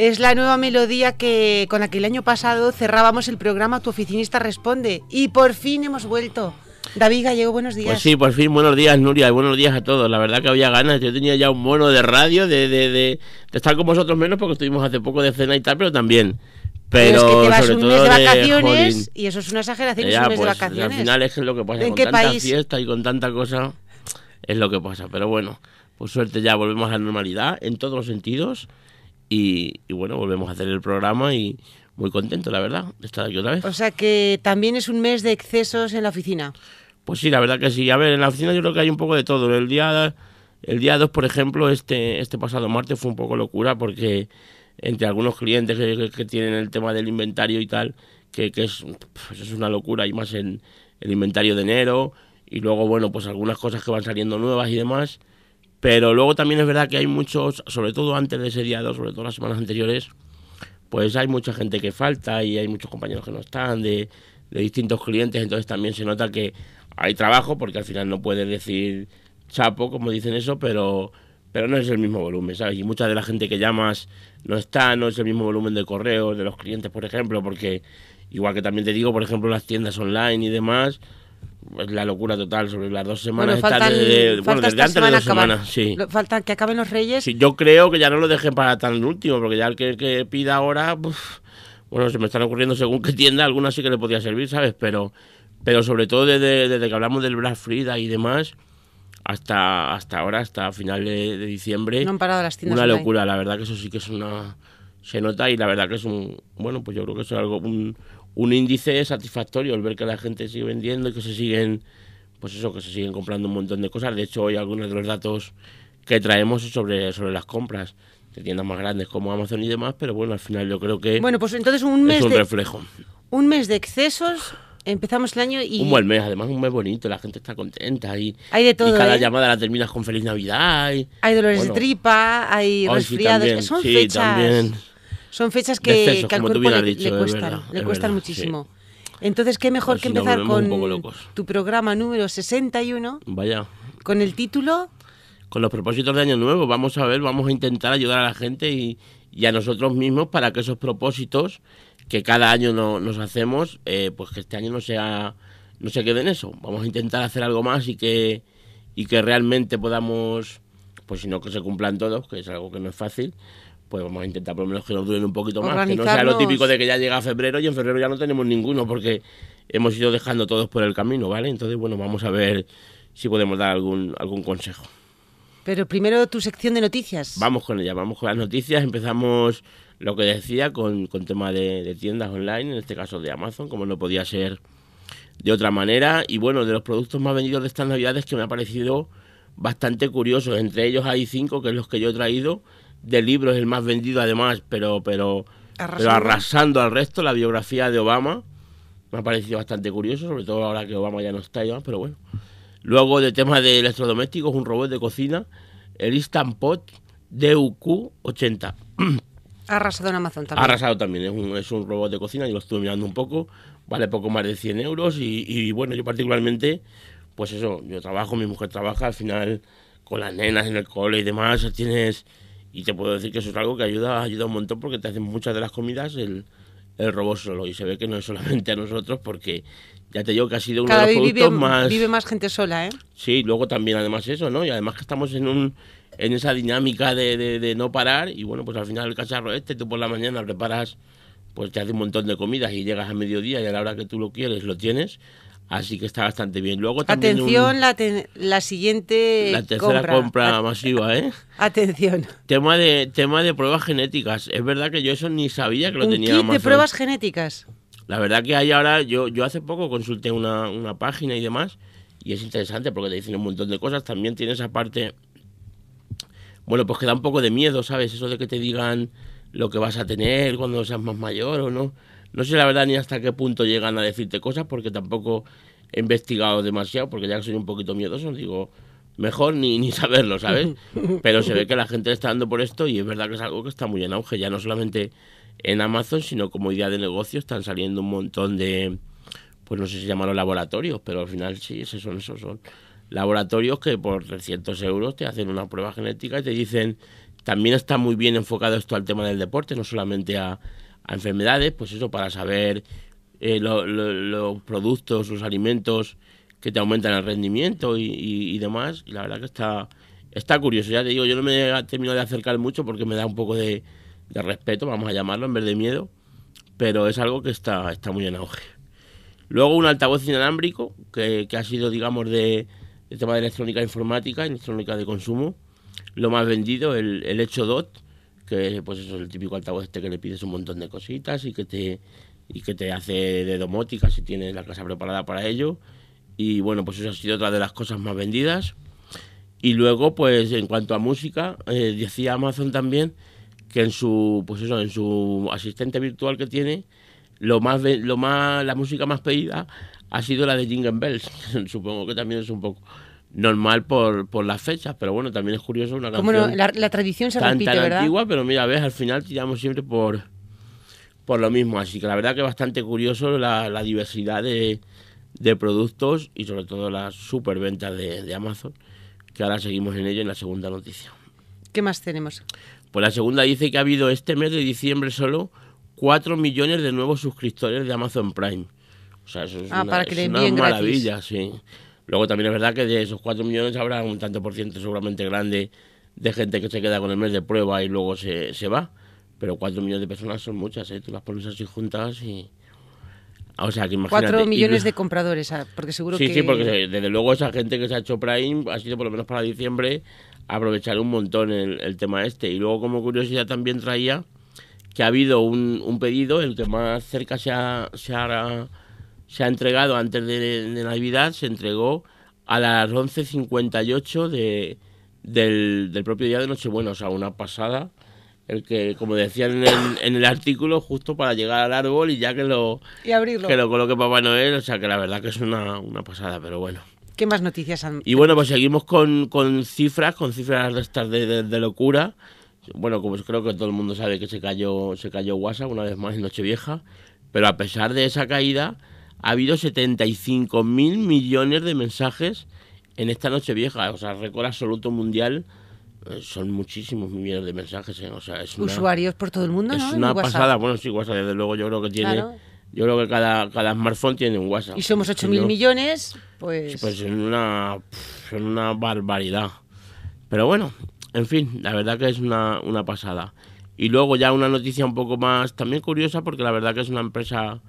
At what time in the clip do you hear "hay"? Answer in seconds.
38.80-38.90, 56.98-57.06, 61.16-61.26, 62.58-62.68, 66.96-67.14, 128.50-128.64, 131.20-131.34, 132.54-132.86, 191.06-191.26, 258.56-258.72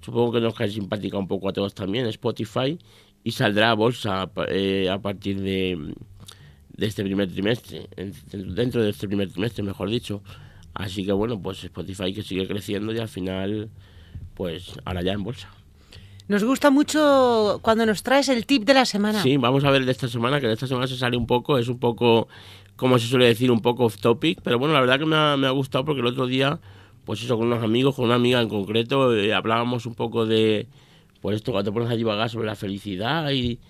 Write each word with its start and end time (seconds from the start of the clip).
supongo 0.00 0.32
que 0.32 0.40
nos 0.40 0.54
cae 0.54 0.70
simpática 0.70 1.18
un 1.18 1.28
poco 1.28 1.48
a 1.48 1.52
todos 1.52 1.74
también, 1.74 2.06
Spotify, 2.06 2.78
y 3.24 3.30
saldrá 3.32 3.70
a 3.70 3.74
bolsa 3.74 4.30
eh, 4.48 4.88
a 4.90 5.00
partir 5.00 5.40
de 5.40 5.94
de 6.78 6.86
este 6.86 7.02
primer 7.02 7.28
trimestre, 7.28 7.88
dentro 8.32 8.82
de 8.82 8.90
este 8.90 9.08
primer 9.08 9.30
trimestre, 9.30 9.64
mejor 9.64 9.90
dicho. 9.90 10.22
Así 10.74 11.04
que 11.04 11.10
bueno, 11.10 11.42
pues 11.42 11.64
Spotify 11.64 12.14
que 12.14 12.22
sigue 12.22 12.46
creciendo 12.46 12.92
y 12.92 12.98
al 12.98 13.08
final, 13.08 13.68
pues 14.34 14.74
ahora 14.84 15.02
ya 15.02 15.12
en 15.12 15.24
bolsa. 15.24 15.50
Nos 16.28 16.44
gusta 16.44 16.70
mucho 16.70 17.58
cuando 17.62 17.84
nos 17.84 18.04
traes 18.04 18.28
el 18.28 18.46
tip 18.46 18.64
de 18.64 18.74
la 18.74 18.84
semana. 18.84 19.20
Sí, 19.22 19.36
vamos 19.38 19.64
a 19.64 19.70
ver 19.72 19.84
de 19.84 19.90
esta 19.90 20.06
semana, 20.06 20.40
que 20.40 20.46
de 20.46 20.52
esta 20.52 20.68
semana 20.68 20.86
se 20.86 20.96
sale 20.96 21.16
un 21.16 21.26
poco, 21.26 21.58
es 21.58 21.66
un 21.66 21.80
poco, 21.80 22.28
como 22.76 22.96
se 23.00 23.08
suele 23.08 23.26
decir, 23.26 23.50
un 23.50 23.60
poco 23.60 23.86
off 23.86 23.98
topic, 23.98 24.40
pero 24.44 24.60
bueno, 24.60 24.72
la 24.72 24.80
verdad 24.80 25.00
que 25.00 25.06
me 25.06 25.16
ha, 25.16 25.36
me 25.36 25.48
ha 25.48 25.50
gustado 25.50 25.84
porque 25.84 26.00
el 26.00 26.06
otro 26.06 26.28
día, 26.28 26.60
pues 27.08 27.22
eso, 27.22 27.38
con 27.38 27.46
unos 27.46 27.64
amigos, 27.64 27.94
con 27.94 28.04
una 28.04 28.16
amiga 28.16 28.38
en 28.42 28.50
concreto, 28.50 29.16
eh, 29.16 29.32
hablábamos 29.32 29.86
un 29.86 29.94
poco 29.94 30.26
de, 30.26 30.66
pues 31.22 31.36
esto, 31.36 31.52
cuando 31.52 31.70
te 31.70 31.72
pones 31.72 31.90
a 31.90 31.96
divagar 31.96 32.28
sobre 32.28 32.46
la 32.46 32.54
felicidad 32.54 33.30
y, 33.30 33.60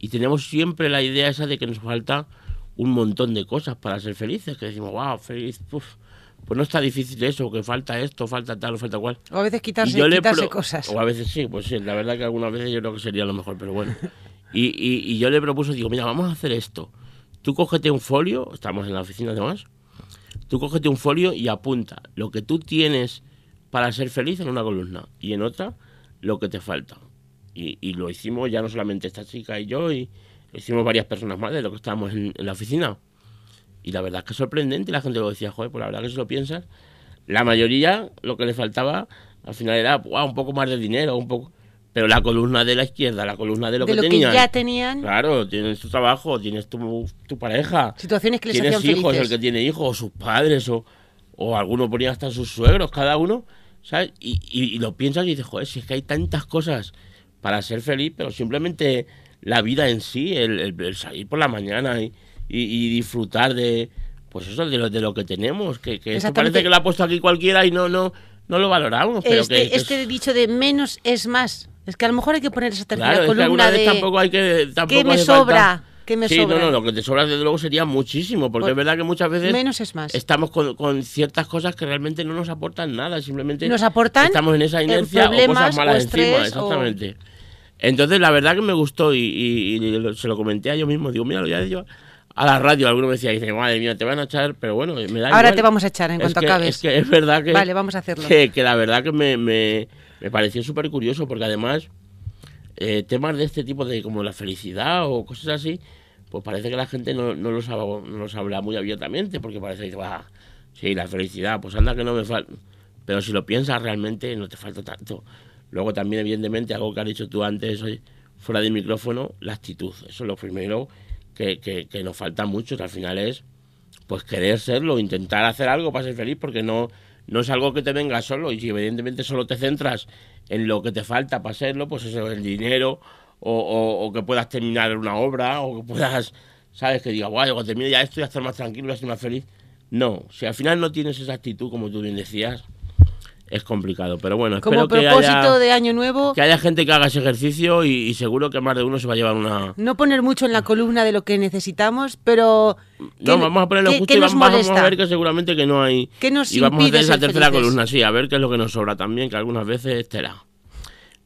y 0.00 0.08
tenemos 0.08 0.48
siempre 0.48 0.88
la 0.88 1.00
idea 1.00 1.28
esa 1.28 1.46
de 1.46 1.58
que 1.58 1.68
nos 1.68 1.78
falta 1.78 2.26
un 2.74 2.90
montón 2.90 3.34
de 3.34 3.46
cosas 3.46 3.76
para 3.76 4.00
ser 4.00 4.16
felices, 4.16 4.58
que 4.58 4.66
decimos, 4.66 4.90
wow, 4.90 5.16
feliz, 5.16 5.60
pues 5.70 5.84
no 6.48 6.64
está 6.64 6.80
difícil 6.80 7.22
eso, 7.22 7.48
que 7.52 7.62
falta 7.62 8.00
esto, 8.00 8.26
falta 8.26 8.58
tal, 8.58 8.76
falta 8.78 8.98
cual. 8.98 9.16
O 9.30 9.38
a 9.38 9.42
veces 9.44 9.62
quitarse, 9.62 10.02
quitarse 10.10 10.48
cosas. 10.48 10.88
O 10.88 10.98
a 10.98 11.04
veces 11.04 11.28
sí, 11.28 11.46
pues 11.46 11.66
sí, 11.66 11.78
la 11.78 11.94
verdad 11.94 12.16
que 12.16 12.24
algunas 12.24 12.50
veces 12.50 12.72
yo 12.72 12.80
creo 12.80 12.94
que 12.94 13.00
sería 13.00 13.24
lo 13.24 13.32
mejor, 13.32 13.56
pero 13.56 13.72
bueno. 13.72 13.94
Y, 14.52 14.74
y, 14.74 15.18
yo 15.18 15.30
le 15.30 15.40
propuso, 15.40 15.72
digo, 15.72 15.88
mira, 15.88 16.04
vamos 16.04 16.28
a 16.28 16.32
hacer 16.32 16.50
esto. 16.50 16.90
Tú 17.42 17.54
cógete 17.54 17.92
un 17.92 18.00
folio, 18.00 18.50
estamos 18.52 18.88
en 18.88 18.94
la 18.94 19.02
oficina 19.02 19.30
además, 19.30 19.66
tú 20.48 20.58
cógete 20.58 20.88
un 20.88 20.96
folio 20.96 21.32
y 21.32 21.48
apunta 21.48 22.02
lo 22.14 22.30
que 22.30 22.42
tú 22.42 22.58
tienes 22.58 23.22
para 23.70 23.92
ser 23.92 24.10
feliz 24.10 24.40
en 24.40 24.48
una 24.48 24.62
columna 24.62 25.08
y 25.20 25.32
en 25.32 25.42
otra 25.42 25.76
lo 26.20 26.38
que 26.38 26.48
te 26.48 26.60
falta. 26.60 26.98
Y, 27.54 27.78
y 27.80 27.94
lo 27.94 28.10
hicimos 28.10 28.50
ya 28.50 28.62
no 28.62 28.68
solamente 28.68 29.06
esta 29.06 29.24
chica 29.24 29.58
y 29.60 29.66
yo, 29.66 29.92
y, 29.92 30.08
hicimos 30.52 30.84
varias 30.84 31.06
personas 31.06 31.38
más 31.38 31.52
de 31.52 31.62
lo 31.62 31.70
que 31.70 31.76
estábamos 31.76 32.12
en, 32.12 32.32
la 32.36 32.52
oficina. 32.52 32.98
Y 33.82 33.92
la 33.92 34.00
verdad 34.00 34.20
es 34.20 34.24
que 34.24 34.32
es 34.32 34.36
sorprendente, 34.36 34.92
la 34.92 35.00
gente 35.00 35.18
lo 35.18 35.28
decía, 35.28 35.50
joder, 35.50 35.70
pues 35.70 35.80
la 35.80 35.86
verdad 35.86 36.02
que 36.02 36.10
si 36.10 36.16
lo 36.16 36.26
piensas, 36.26 36.64
la 37.26 37.44
mayoría 37.44 38.10
lo 38.22 38.36
que 38.36 38.46
le 38.46 38.54
faltaba 38.54 39.08
al 39.44 39.54
final 39.54 39.76
era 39.76 39.96
un 39.96 40.34
poco 40.34 40.52
más 40.52 40.68
de 40.68 40.76
dinero, 40.76 41.16
un 41.16 41.28
poco... 41.28 41.52
Pero 41.98 42.06
la 42.06 42.22
columna 42.22 42.64
de 42.64 42.76
la 42.76 42.84
izquierda, 42.84 43.26
la 43.26 43.36
columna 43.36 43.72
de 43.72 43.80
lo, 43.80 43.84
de 43.84 43.90
que, 43.90 43.96
lo 43.96 44.02
tenían, 44.02 44.30
que 44.30 44.36
ya 44.36 44.46
tenían. 44.46 45.00
Claro, 45.00 45.48
tienes 45.48 45.80
tu 45.80 45.88
trabajo, 45.88 46.38
tienes 46.38 46.68
tu, 46.68 47.10
tu 47.26 47.36
pareja. 47.36 47.92
Situaciones 47.98 48.40
que 48.40 48.50
les 48.50 48.60
Tienes 48.60 48.84
hijos, 48.84 49.16
el 49.16 49.28
que 49.28 49.36
tiene 49.36 49.60
hijos, 49.62 49.88
o 49.88 49.94
sus 49.94 50.12
padres, 50.12 50.68
o, 50.68 50.84
o 51.34 51.56
alguno 51.56 51.90
ponía 51.90 52.12
hasta 52.12 52.30
sus 52.30 52.52
suegros, 52.52 52.92
cada 52.92 53.16
uno, 53.16 53.44
¿sabes? 53.82 54.12
Y, 54.20 54.38
y, 54.48 54.78
lo 54.78 54.96
piensas 54.96 55.24
y 55.24 55.30
dices, 55.30 55.44
joder, 55.44 55.66
si 55.66 55.80
es 55.80 55.86
que 55.86 55.94
hay 55.94 56.02
tantas 56.02 56.46
cosas 56.46 56.92
para 57.40 57.60
ser 57.62 57.80
feliz, 57.80 58.12
pero 58.16 58.30
simplemente 58.30 59.08
la 59.40 59.60
vida 59.60 59.88
en 59.88 60.00
sí, 60.00 60.36
el, 60.36 60.94
salir 60.94 61.26
por 61.26 61.40
la 61.40 61.48
mañana 61.48 62.00
y, 62.00 62.12
y, 62.48 62.90
disfrutar 62.90 63.54
de 63.54 63.90
pues 64.28 64.46
eso 64.46 64.66
de 64.66 64.78
lo, 64.78 64.88
de 64.88 65.00
lo 65.00 65.14
que 65.14 65.24
tenemos, 65.24 65.80
que, 65.80 65.98
que 65.98 66.14
esto 66.14 66.32
parece 66.32 66.62
que 66.62 66.68
lo 66.68 66.76
ha 66.76 66.82
puesto 66.84 67.02
aquí 67.02 67.18
cualquiera 67.18 67.66
y 67.66 67.72
no, 67.72 67.88
no, 67.88 68.12
no 68.46 68.60
lo 68.60 68.68
valoramos. 68.68 69.24
Pero 69.24 69.42
este, 69.42 69.68
que, 69.68 69.74
este 69.74 70.06
dicho 70.06 70.32
de 70.32 70.46
menos 70.46 71.00
es 71.02 71.26
más. 71.26 71.67
Es 71.88 71.96
que 71.96 72.04
a 72.04 72.08
lo 72.08 72.14
mejor 72.14 72.34
hay 72.34 72.42
que 72.42 72.50
poner 72.50 72.74
esa 72.74 72.84
tercera 72.84 73.24
columna 73.24 73.70
de 73.70 73.86
tampoco 73.86 74.18
hay 74.18 74.28
que 74.28 74.68
tampoco 74.74 75.04
me 75.04 75.16
sobra. 75.16 75.82
¿Qué 76.04 76.18
me 76.18 76.28
sí, 76.28 76.36
sobra? 76.36 76.58
no, 76.58 76.66
no, 76.66 76.70
lo 76.70 76.82
que 76.82 76.92
te 76.92 77.02
sobra 77.02 77.24
desde 77.24 77.42
luego 77.42 77.56
sería 77.56 77.86
muchísimo, 77.86 78.52
porque 78.52 78.70
es 78.70 78.76
verdad 78.76 78.98
que 78.98 79.04
muchas 79.04 79.30
veces 79.30 79.52
menos 79.54 79.80
es 79.80 79.94
más. 79.94 80.14
estamos 80.14 80.50
con, 80.50 80.74
con, 80.74 81.02
ciertas 81.02 81.46
cosas 81.46 81.74
que 81.74 81.86
realmente 81.86 82.24
no 82.26 82.34
nos 82.34 82.50
aportan 82.50 82.94
nada, 82.94 83.22
simplemente 83.22 83.66
nos 83.70 83.82
aportan 83.82 84.26
estamos 84.26 84.54
en 84.54 84.62
esa 84.62 84.82
inercia 84.82 85.30
o 85.30 85.46
cosas 85.46 85.76
malas 85.76 86.04
encima, 86.04 86.46
exactamente. 86.46 87.16
Entonces, 87.78 88.20
la 88.20 88.30
verdad 88.32 88.54
que 88.54 88.62
me 88.62 88.74
gustó 88.74 89.14
y, 89.14 89.80
se 90.14 90.28
lo 90.28 90.36
comenté 90.36 90.70
a 90.70 90.76
yo 90.76 90.86
mismo. 90.86 91.10
Digo, 91.10 91.24
mira, 91.24 91.40
lo 91.40 91.46
voy 91.46 91.74
a, 91.74 91.84
a 92.34 92.46
la 92.46 92.58
radio, 92.58 92.88
alguno 92.88 93.06
me 93.06 93.14
decía, 93.14 93.30
dice, 93.30 93.50
madre 93.52 93.80
mía, 93.80 93.96
te 93.96 94.04
van 94.04 94.18
a 94.18 94.24
echar, 94.24 94.54
pero 94.56 94.74
bueno, 94.74 94.94
me 94.94 95.20
da 95.20 95.28
Ahora 95.28 95.48
igual. 95.48 95.54
te 95.54 95.62
vamos 95.62 95.84
a 95.84 95.86
echar 95.86 96.10
en 96.10 96.16
Es 96.16 96.22
cuanto 96.22 96.40
que- 96.40 96.46
acabes. 96.46 96.68
Es 96.68 96.82
que 96.82 96.98
es 96.98 97.08
verdad 97.08 97.42
que, 97.42 97.52
Vale, 97.52 97.72
vamos 97.72 97.94
a 97.94 97.98
hacerlo. 98.00 98.28
que, 98.28 98.50
que 98.50 98.62
la 98.62 98.74
verdad 98.74 99.02
que 99.02 99.12
me, 99.12 99.36
me, 99.36 99.88
me 100.20 100.30
pareció 100.30 100.62
súper 100.62 100.90
curioso, 100.90 101.26
porque 101.26 101.44
además 101.44 101.88
eh, 102.76 103.02
temas 103.02 103.36
de 103.36 103.44
este 103.44 103.64
tipo 103.64 103.84
de 103.84 104.02
como 104.02 104.22
la 104.22 104.32
felicidad 104.32 105.06
o 105.06 105.24
cosas 105.24 105.48
así, 105.60 105.80
pues 106.30 106.44
parece 106.44 106.70
que 106.70 106.76
la 106.76 106.86
gente 106.86 107.14
no, 107.14 107.34
no, 107.34 107.50
los, 107.50 107.68
habla, 107.68 107.84
no 108.08 108.18
los 108.18 108.34
habla 108.34 108.60
muy 108.60 108.76
abiertamente, 108.76 109.40
porque 109.40 109.60
parece 109.60 109.90
que, 109.90 109.96
"Bah, 109.96 110.26
sí, 110.74 110.94
la 110.94 111.06
felicidad, 111.08 111.60
pues 111.60 111.74
anda 111.74 111.94
que 111.94 112.04
no 112.04 112.14
me 112.14 112.24
falta. 112.24 112.52
Pero 113.04 113.22
si 113.22 113.32
lo 113.32 113.46
piensas 113.46 113.80
realmente, 113.82 114.36
no 114.36 114.48
te 114.48 114.56
falta 114.56 114.82
tanto. 114.82 115.24
Luego 115.70 115.92
también, 115.92 116.20
evidentemente, 116.20 116.74
algo 116.74 116.92
que 116.92 117.00
has 117.00 117.06
dicho 117.06 117.28
tú 117.28 117.42
antes, 117.42 117.82
hoy, 117.82 118.00
fuera 118.38 118.60
del 118.60 118.72
micrófono, 118.72 119.34
la 119.40 119.54
actitud. 119.54 119.94
Eso 120.08 120.24
es 120.24 120.28
lo 120.28 120.36
primero 120.36 120.88
que, 121.34 121.58
que, 121.58 122.04
nos 122.04 122.16
falta 122.16 122.46
mucho, 122.46 122.76
que 122.76 122.82
al 122.82 122.88
final 122.88 123.18
es 123.18 123.44
pues 124.06 124.24
querer 124.24 124.58
serlo, 124.58 124.98
intentar 124.98 125.44
hacer 125.44 125.68
algo 125.68 125.92
para 125.92 126.04
ser 126.04 126.14
feliz, 126.14 126.36
porque 126.40 126.62
no, 126.62 126.88
no 127.28 127.40
es 127.40 127.50
algo 127.50 127.72
que 127.72 127.82
te 127.82 127.92
venga 127.92 128.20
solo. 128.22 128.50
Y 128.52 128.60
si 128.60 128.68
evidentemente 128.70 129.22
solo 129.22 129.46
te 129.46 129.56
centras 129.56 130.08
en 130.48 130.66
lo 130.66 130.82
que 130.82 130.92
te 130.92 131.04
falta 131.04 131.42
para 131.42 131.54
serlo, 131.54 131.86
pues 131.88 132.04
eso, 132.04 132.30
el 132.30 132.42
dinero, 132.42 133.00
o, 133.40 133.52
o- 133.52 134.06
o 134.06 134.12
que 134.12 134.22
puedas 134.22 134.48
terminar 134.48 134.96
una 134.96 135.14
obra, 135.16 135.60
o 135.60 135.76
que 135.80 135.86
puedas, 135.86 136.32
sabes, 136.72 137.02
que 137.02 137.10
digas, 137.10 137.30
guay, 137.30 137.50
cuando 137.50 137.66
termine 137.66 137.90
ya 137.90 138.02
esto, 138.02 138.16
voy 138.16 138.22
a 138.24 138.26
estar 138.26 138.42
más 138.42 138.56
tranquilo, 138.56 138.84
voy 138.86 138.92
a 138.92 138.94
estar 138.94 139.08
más 139.08 139.20
feliz. 139.20 139.44
No, 139.90 140.24
si 140.30 140.44
al 140.46 140.54
final 140.54 140.80
no 140.80 140.90
tienes 140.92 141.18
esa 141.20 141.34
actitud, 141.34 141.70
como 141.70 141.90
tú 141.90 142.00
bien 142.02 142.16
decías, 142.16 142.64
es 143.50 143.64
complicado. 143.64 144.18
Pero 144.18 144.36
bueno, 144.36 144.56
espero 144.56 144.76
Como 144.76 144.88
que 144.88 145.02
propósito 145.06 145.32
haya, 145.38 145.58
de 145.58 145.72
año 145.72 145.92
nuevo, 145.92 146.32
que 146.34 146.42
haya 146.42 146.58
gente 146.58 146.84
que 146.86 146.92
haga 146.92 147.06
ese 147.06 147.18
ejercicio 147.20 147.84
y, 147.84 147.90
y 148.08 148.14
seguro 148.14 148.50
que 148.50 148.60
más 148.60 148.76
de 148.76 148.82
uno 148.84 148.98
se 148.98 149.06
va 149.06 149.14
a 149.14 149.16
llevar 149.16 149.34
una... 149.36 149.74
no 149.76 149.96
poner 149.96 150.22
mucho 150.22 150.46
en 150.46 150.52
la 150.52 150.62
columna 150.62 151.04
de 151.04 151.12
lo 151.12 151.22
que 151.22 151.38
necesitamos, 151.38 152.18
pero 152.22 152.76
¿qué- 152.98 153.04
No, 153.20 153.38
vamos 153.38 153.62
a 153.62 153.68
ponerlo 153.68 153.90
qué- 153.90 153.98
justo 153.98 154.14
y 154.16 154.20
vamos, 154.20 154.38
vamos 154.38 154.70
a 154.70 154.82
ver 154.82 154.96
que 154.96 155.06
seguramente 155.06 155.54
que 155.56 155.66
no 155.66 155.82
hay... 155.82 156.08
¿Qué 156.18 156.30
nos 156.30 156.52
y 156.52 156.60
vamos 156.60 156.82
a 156.84 156.86
hacer 156.88 157.00
esa 157.00 157.18
tercera 157.18 157.46
felices? 157.46 157.62
columna, 157.62 157.86
sí, 157.86 158.02
a 158.02 158.10
ver 158.10 158.28
qué 158.28 158.36
es 158.36 158.40
lo 158.40 158.50
que 158.50 158.58
nos 158.58 158.72
sobra 158.72 158.96
también, 158.96 159.30
que 159.30 159.36
algunas 159.36 159.66
veces 159.66 160.08
tela. 160.08 160.44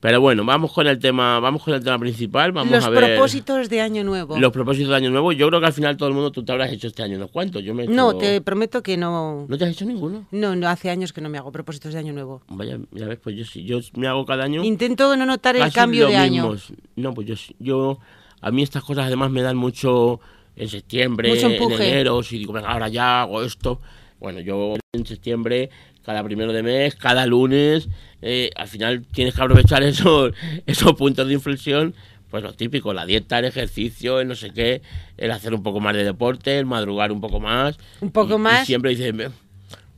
Pero 0.03 0.21
bueno, 0.21 0.45
vamos 0.45 0.73
con 0.73 0.89
el 0.89 0.99
tema, 0.99 1.39
vamos 1.39 1.63
con 1.63 1.75
el 1.75 1.85
tema 1.85 1.97
principal, 1.97 2.51
vamos 2.51 2.73
los 2.73 2.85
a 2.85 2.91
ver 2.91 3.15
propósitos 3.15 3.69
de 3.69 3.81
año 3.81 4.03
nuevo. 4.03 4.37
los 4.37 4.51
propósitos 4.51 4.91
de 4.91 4.97
año 4.97 5.11
nuevo. 5.11 5.31
Yo 5.31 5.47
creo 5.47 5.61
que 5.61 5.67
al 5.67 5.73
final 5.73 5.97
todo 5.97 6.09
el 6.09 6.15
mundo 6.17 6.33
tú 6.33 6.45
te 6.45 6.51
habrás 6.51 6.73
hecho 6.73 6.89
este 6.89 7.05
año 7.05 7.19
unos 7.19 7.31
cuantos. 7.31 7.63
Yo 7.63 7.73
me 7.73 7.85
he 7.85 7.87
No, 7.87 8.17
te 8.17 8.41
prometo 8.41 8.83
que 8.83 8.97
no. 8.97 9.47
¿No 9.49 9.57
te 9.57 9.65
has 9.65 9.71
hecho 9.71 9.85
ninguno? 9.85 10.27
No, 10.33 10.57
no, 10.57 10.67
hace 10.67 10.91
años 10.91 11.13
que 11.13 11.21
no 11.21 11.29
me 11.29 11.39
hago 11.39 11.53
propósitos 11.53 11.93
de 11.93 12.01
año 12.01 12.13
nuevo. 12.13 12.43
Vaya, 12.49 12.81
ya 12.91 13.07
ves, 13.07 13.21
pues 13.23 13.37
yo 13.37 13.45
sí, 13.45 13.63
yo 13.63 13.79
me 13.95 14.09
hago 14.09 14.27
cada 14.27 14.43
año 14.43 14.65
Intento 14.65 15.17
no 15.17 15.25
notar 15.25 15.55
el 15.55 15.73
cambio 15.73 16.09
de 16.09 16.17
año. 16.17 16.51
mismo. 16.51 16.77
No, 16.97 17.15
pues 17.15 17.29
yo, 17.29 17.37
yo, 17.61 17.99
a 18.41 18.51
mí 18.51 18.65
estas 18.65 18.83
cosas 18.83 19.07
además 19.07 19.31
me 19.31 19.43
dan 19.43 19.57
mucho 19.57 20.19
en 20.57 20.69
septiembre, 20.69 21.29
Mucho 21.29 21.47
en 21.47 21.81
enero, 21.81 22.25
si 22.25 22.39
digo, 22.39 22.53
venga, 22.53 22.73
ahora 22.73 22.89
ya 22.89 23.23
hago 23.23 23.41
esto. 23.45 23.79
Bueno, 24.19 24.41
yo 24.41 24.75
en 24.93 25.07
septiembre, 25.07 25.71
cada 26.05 26.23
primero 26.25 26.53
de 26.53 26.63
mes, 26.63 26.95
cada 26.97 27.27
lunes, 27.27 27.89
eh, 28.23 28.51
al 28.57 28.69
final 28.69 29.03
tienes 29.13 29.35
que 29.35 29.43
aprovechar 29.43 29.83
esos, 29.85 30.33
esos 30.67 30.93
puntos 30.95 31.27
de 31.29 31.35
inflexión, 31.35 31.95
pues 32.31 32.43
lo 32.43 32.53
típico, 32.55 32.93
la 32.95 33.05
dieta, 33.07 33.39
el 33.39 33.45
ejercicio, 33.45 34.21
el 34.21 34.29
no 34.29 34.35
sé 34.35 34.53
qué, 34.53 34.83
el 35.19 35.31
hacer 35.31 35.53
un 35.55 35.63
poco 35.63 35.81
más 35.81 35.95
de 35.95 36.05
deporte, 36.05 36.59
el 36.59 36.67
madrugar 36.67 37.13
un 37.13 37.21
poco 37.21 37.41
más. 37.41 37.79
Un 38.01 38.11
poco 38.11 38.33
Y- 38.33 38.37
y 38.37 38.39
más. 38.39 38.67
siempre 38.67 38.91
dices, 38.93 39.13
"Me- 39.15 39.29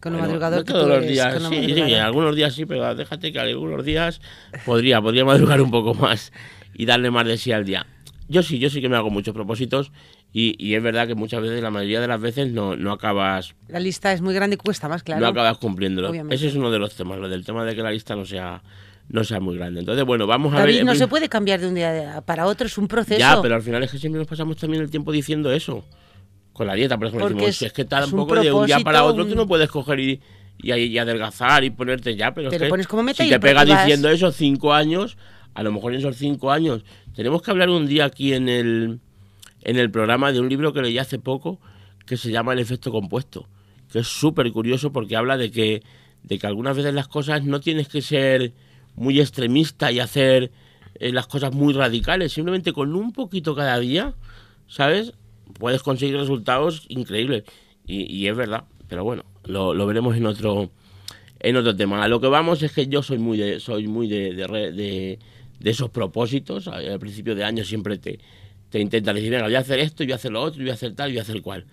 Con 0.01 0.13
bueno, 0.13 0.27
madrugador 0.27 0.59
no 0.61 0.65
que 0.65 0.73
todos 0.73 0.89
los 0.89 0.97
eres, 0.99 1.11
días, 1.11 1.43
sí, 1.49 1.75
sí, 1.75 1.95
algunos 1.95 2.37
días 2.37 2.55
sí, 2.55 2.67
pero 2.67 2.95
déjate 2.95 3.33
que 3.33 3.39
algunos 3.41 3.85
días 3.85 4.21
podría, 4.67 5.01
podría 5.01 5.25
madrugar 5.59 5.61
un 5.63 5.71
poco 5.71 5.95
más 5.95 6.33
y 6.75 6.85
darle 6.87 7.11
más 7.11 7.25
de 7.27 7.39
sí 7.39 7.53
al 7.53 7.65
día. 7.65 7.87
Yo 8.29 8.43
sí, 8.43 8.59
yo 8.59 8.69
sí 8.69 8.81
que 8.81 8.89
me 8.89 8.97
hago 8.97 9.11
muchos 9.11 9.33
propósitos 9.35 9.93
y, 10.37 10.55
y 10.59 10.75
es 10.75 10.83
verdad 10.83 11.07
que 11.07 11.15
muchas 11.15 11.41
veces, 11.41 11.63
la 11.63 11.71
mayoría 11.71 12.01
de 12.01 12.09
las 12.09 12.21
veces, 12.21 12.51
no, 12.53 12.77
no 12.77 12.91
acabas 12.93 13.55
La 13.69 13.79
lista 13.81 14.13
es 14.13 14.21
muy 14.21 14.35
grande 14.35 14.55
y 14.55 14.57
cuesta 14.59 14.89
más, 14.89 15.03
claro. 15.03 15.21
no 15.23 15.29
acabas 15.29 15.57
cumpliéndolo. 15.59 16.11
Obviamente. 16.11 16.35
Ese 16.35 16.49
es 16.49 16.57
uno 16.57 16.71
de 16.73 16.79
los 16.81 16.95
temas, 16.95 17.19
lo 17.19 17.29
del 17.29 17.45
tema 17.45 17.65
de 17.65 17.75
que 17.77 17.83
la 17.83 17.91
lista 17.93 18.15
no 18.17 18.27
sea 18.27 18.63
no 19.09 19.23
sea 19.23 19.39
muy 19.39 19.57
grande. 19.57 19.81
Entonces, 19.81 20.03
bueno, 20.05 20.27
vamos 20.27 20.53
a 20.55 20.65
ver. 20.65 20.83
no 20.85 20.95
se 20.95 21.07
puede 21.07 21.29
cambiar 21.29 21.61
de 21.61 21.69
un 21.69 21.75
día 21.75 22.23
para 22.27 22.47
otro, 22.47 22.67
es 22.67 22.77
un 22.79 22.89
proceso. 22.89 23.19
Ya, 23.21 23.41
pero 23.43 23.55
al 23.55 23.63
final 23.63 23.83
es 23.83 23.91
que 23.93 23.99
siempre 23.99 24.19
nos 24.19 24.27
pasamos 24.27 24.57
también 24.57 24.83
el 24.83 24.91
tiempo 24.91 25.13
diciendo 25.13 25.53
eso. 25.53 25.85
Con 26.55 26.67
la 26.67 26.75
dieta, 26.75 26.97
por 26.97 27.09
ejemplo, 27.09 27.27
Porque 27.29 27.35
decimos, 27.47 27.51
es- 27.51 27.59
si 27.59 27.65
es 27.67 27.73
que 27.73 27.83
es 27.83 27.87
un 27.87 27.91
tampoco 27.91 28.35
de 28.37 28.51
un 28.53 28.65
día 28.67 28.81
para 28.81 29.05
otro 29.05 29.27
tú 29.27 29.35
no 29.35 29.47
puedes 29.47 29.69
coger 29.69 30.01
y, 30.01 30.21
y, 30.59 30.73
y 30.73 30.99
adelgazar 30.99 31.65
y 31.65 31.71
ponerte 31.71 32.17
ya, 32.17 32.33
pero 32.33 32.49
Te 32.49 32.57
es 32.57 32.61
lo 32.63 32.67
que 32.67 32.71
pones 32.71 32.87
como 32.87 33.03
meta 33.03 33.23
si 33.23 33.29
y 33.29 33.33
te 33.33 33.39
pro- 33.41 33.55
vas- 33.55 33.67
diciendo 33.67 34.09
eso 34.09 34.33
cinco 34.33 34.73
años, 34.73 35.19
a 35.53 35.63
lo 35.63 35.71
mejor 35.73 35.93
en 35.93 35.99
esos 35.99 36.17
cinco 36.17 36.51
años, 36.51 36.83
tenemos 37.15 37.43
que 37.43 37.51
hablar 37.51 37.69
un 37.71 37.87
día 37.87 38.05
aquí 38.07 38.33
en 38.35 38.49
el, 38.49 39.01
en 39.65 39.79
el 39.79 39.91
programa 39.91 40.33
de 40.33 40.41
un 40.41 40.49
libro 40.49 40.73
que 40.73 40.83
leí 40.83 40.99
hace 40.99 41.19
poco 41.19 41.59
que 42.07 42.17
se 42.17 42.31
llama 42.31 42.53
El 42.53 42.59
efecto 42.59 42.93
compuesto, 42.93 43.49
que 43.91 44.01
es 44.01 44.07
súper 44.07 44.53
curioso 44.53 44.93
porque 44.93 45.17
habla 45.17 45.37
de 45.37 45.51
que, 45.51 45.83
de 46.23 46.39
que 46.39 46.47
algunas 46.47 46.77
veces 46.77 46.95
las 46.95 47.09
cosas 47.09 47.45
no 47.45 47.61
tienes 47.61 47.89
que 47.89 48.03
ser 48.03 48.53
muy 48.95 49.21
extremista 49.21 49.91
y 49.91 50.01
hacer 50.01 50.53
eh, 50.97 51.13
las 51.13 51.27
cosas 51.27 51.55
muy 51.55 51.73
radicales, 51.73 52.33
simplemente 52.33 52.73
con 52.73 52.95
un 52.95 53.13
poquito 53.13 53.55
cada 53.55 53.79
día, 53.79 54.15
¿sabes? 54.69 55.15
Puedes 55.59 55.83
conseguir 55.83 56.17
resultados 56.17 56.85
increíbles. 56.89 57.45
Y, 57.87 58.27
es 58.29 58.35
verdad, 58.35 58.65
pero 58.89 59.05
bueno, 59.05 59.27
lo, 59.45 59.75
veremos 59.87 60.17
en 60.17 60.25
otro 60.25 60.71
en 61.41 61.77
tema. 61.77 62.03
A 62.03 62.09
lo 62.09 62.19
que 62.19 62.29
vamos 62.29 62.63
es 62.63 62.73
que 62.73 62.87
yo 62.87 63.03
soy 63.03 63.19
muy 63.19 63.37
de, 63.37 63.61
soy 63.61 63.89
muy 63.89 64.09
de, 64.09 64.33
de, 64.33 65.19
esos 65.71 65.91
propósitos. 65.91 66.67
Al 66.67 66.99
principio 66.99 67.35
de 67.35 67.45
año 67.45 67.63
siempre 67.63 67.99
te, 67.99 68.21
te 68.75 68.81
intentas 68.81 69.15
decir, 69.15 69.31
venga, 69.31 69.45
voy 69.45 69.55
a 69.55 69.61
hacer 69.61 69.79
esto, 69.79 70.03
voy 70.03 70.11
a 70.11 70.17
hacer 70.17 70.33
lo 70.33 70.43
otro, 70.43 70.61
voy 70.61 70.71
a 70.71 70.73
hacer 70.73 70.97
tal, 70.97 71.13
voy 71.13 71.19
a 71.21 71.23
hacer 71.23 71.41
cual. 71.43 71.65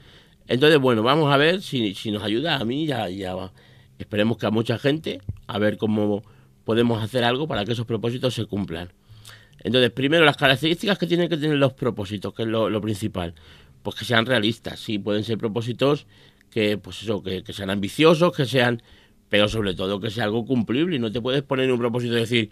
Entonces, 0.47 0.79
bueno, 0.79 1.01
vamos 1.01 1.33
a 1.33 1.37
ver 1.37 1.63
si, 1.63 1.95
si 1.95 2.11
nos 2.11 2.21
ayuda 2.21 2.57
a 2.57 2.63
mí, 2.63 2.85
ya, 2.85 3.09
ya 3.09 3.33
va. 3.33 3.53
Esperemos 3.97 4.37
que 4.37 4.45
a 4.45 4.51
mucha 4.51 4.77
gente, 4.77 5.19
a 5.47 5.57
ver 5.57 5.77
cómo 5.77 6.21
podemos 6.63 7.01
hacer 7.01 7.23
algo 7.23 7.47
para 7.47 7.65
que 7.65 7.71
esos 7.71 7.87
propósitos 7.87 8.35
se 8.35 8.45
cumplan. 8.45 8.93
Entonces, 9.63 9.89
primero, 9.89 10.25
las 10.25 10.37
características 10.37 10.99
que 10.99 11.07
tienen 11.07 11.27
que 11.27 11.37
tener 11.37 11.57
los 11.57 11.73
propósitos, 11.73 12.35
que 12.35 12.43
es 12.43 12.47
lo, 12.47 12.81
principal. 12.81 13.33
Pues 13.81 13.95
que 13.95 14.05
sean 14.05 14.27
realistas, 14.27 14.79
sí, 14.79 14.99
pueden 14.99 15.23
ser 15.23 15.39
propósitos 15.39 16.05
que, 16.51 16.77
pues 16.77 17.01
eso, 17.01 17.23
que, 17.23 17.41
sean 17.51 17.71
ambiciosos, 17.71 18.31
que 18.31 18.45
sean, 18.45 18.83
pero 19.27 19.47
sobre 19.47 19.73
todo 19.73 19.99
que 19.99 20.11
sea 20.11 20.25
algo 20.25 20.45
cumplible 20.45 20.97
y 20.97 20.99
no 20.99 21.11
te 21.11 21.19
puedes 21.19 21.41
poner 21.41 21.71
un 21.71 21.79
propósito 21.79 22.13
de 22.13 22.19
decir, 22.19 22.51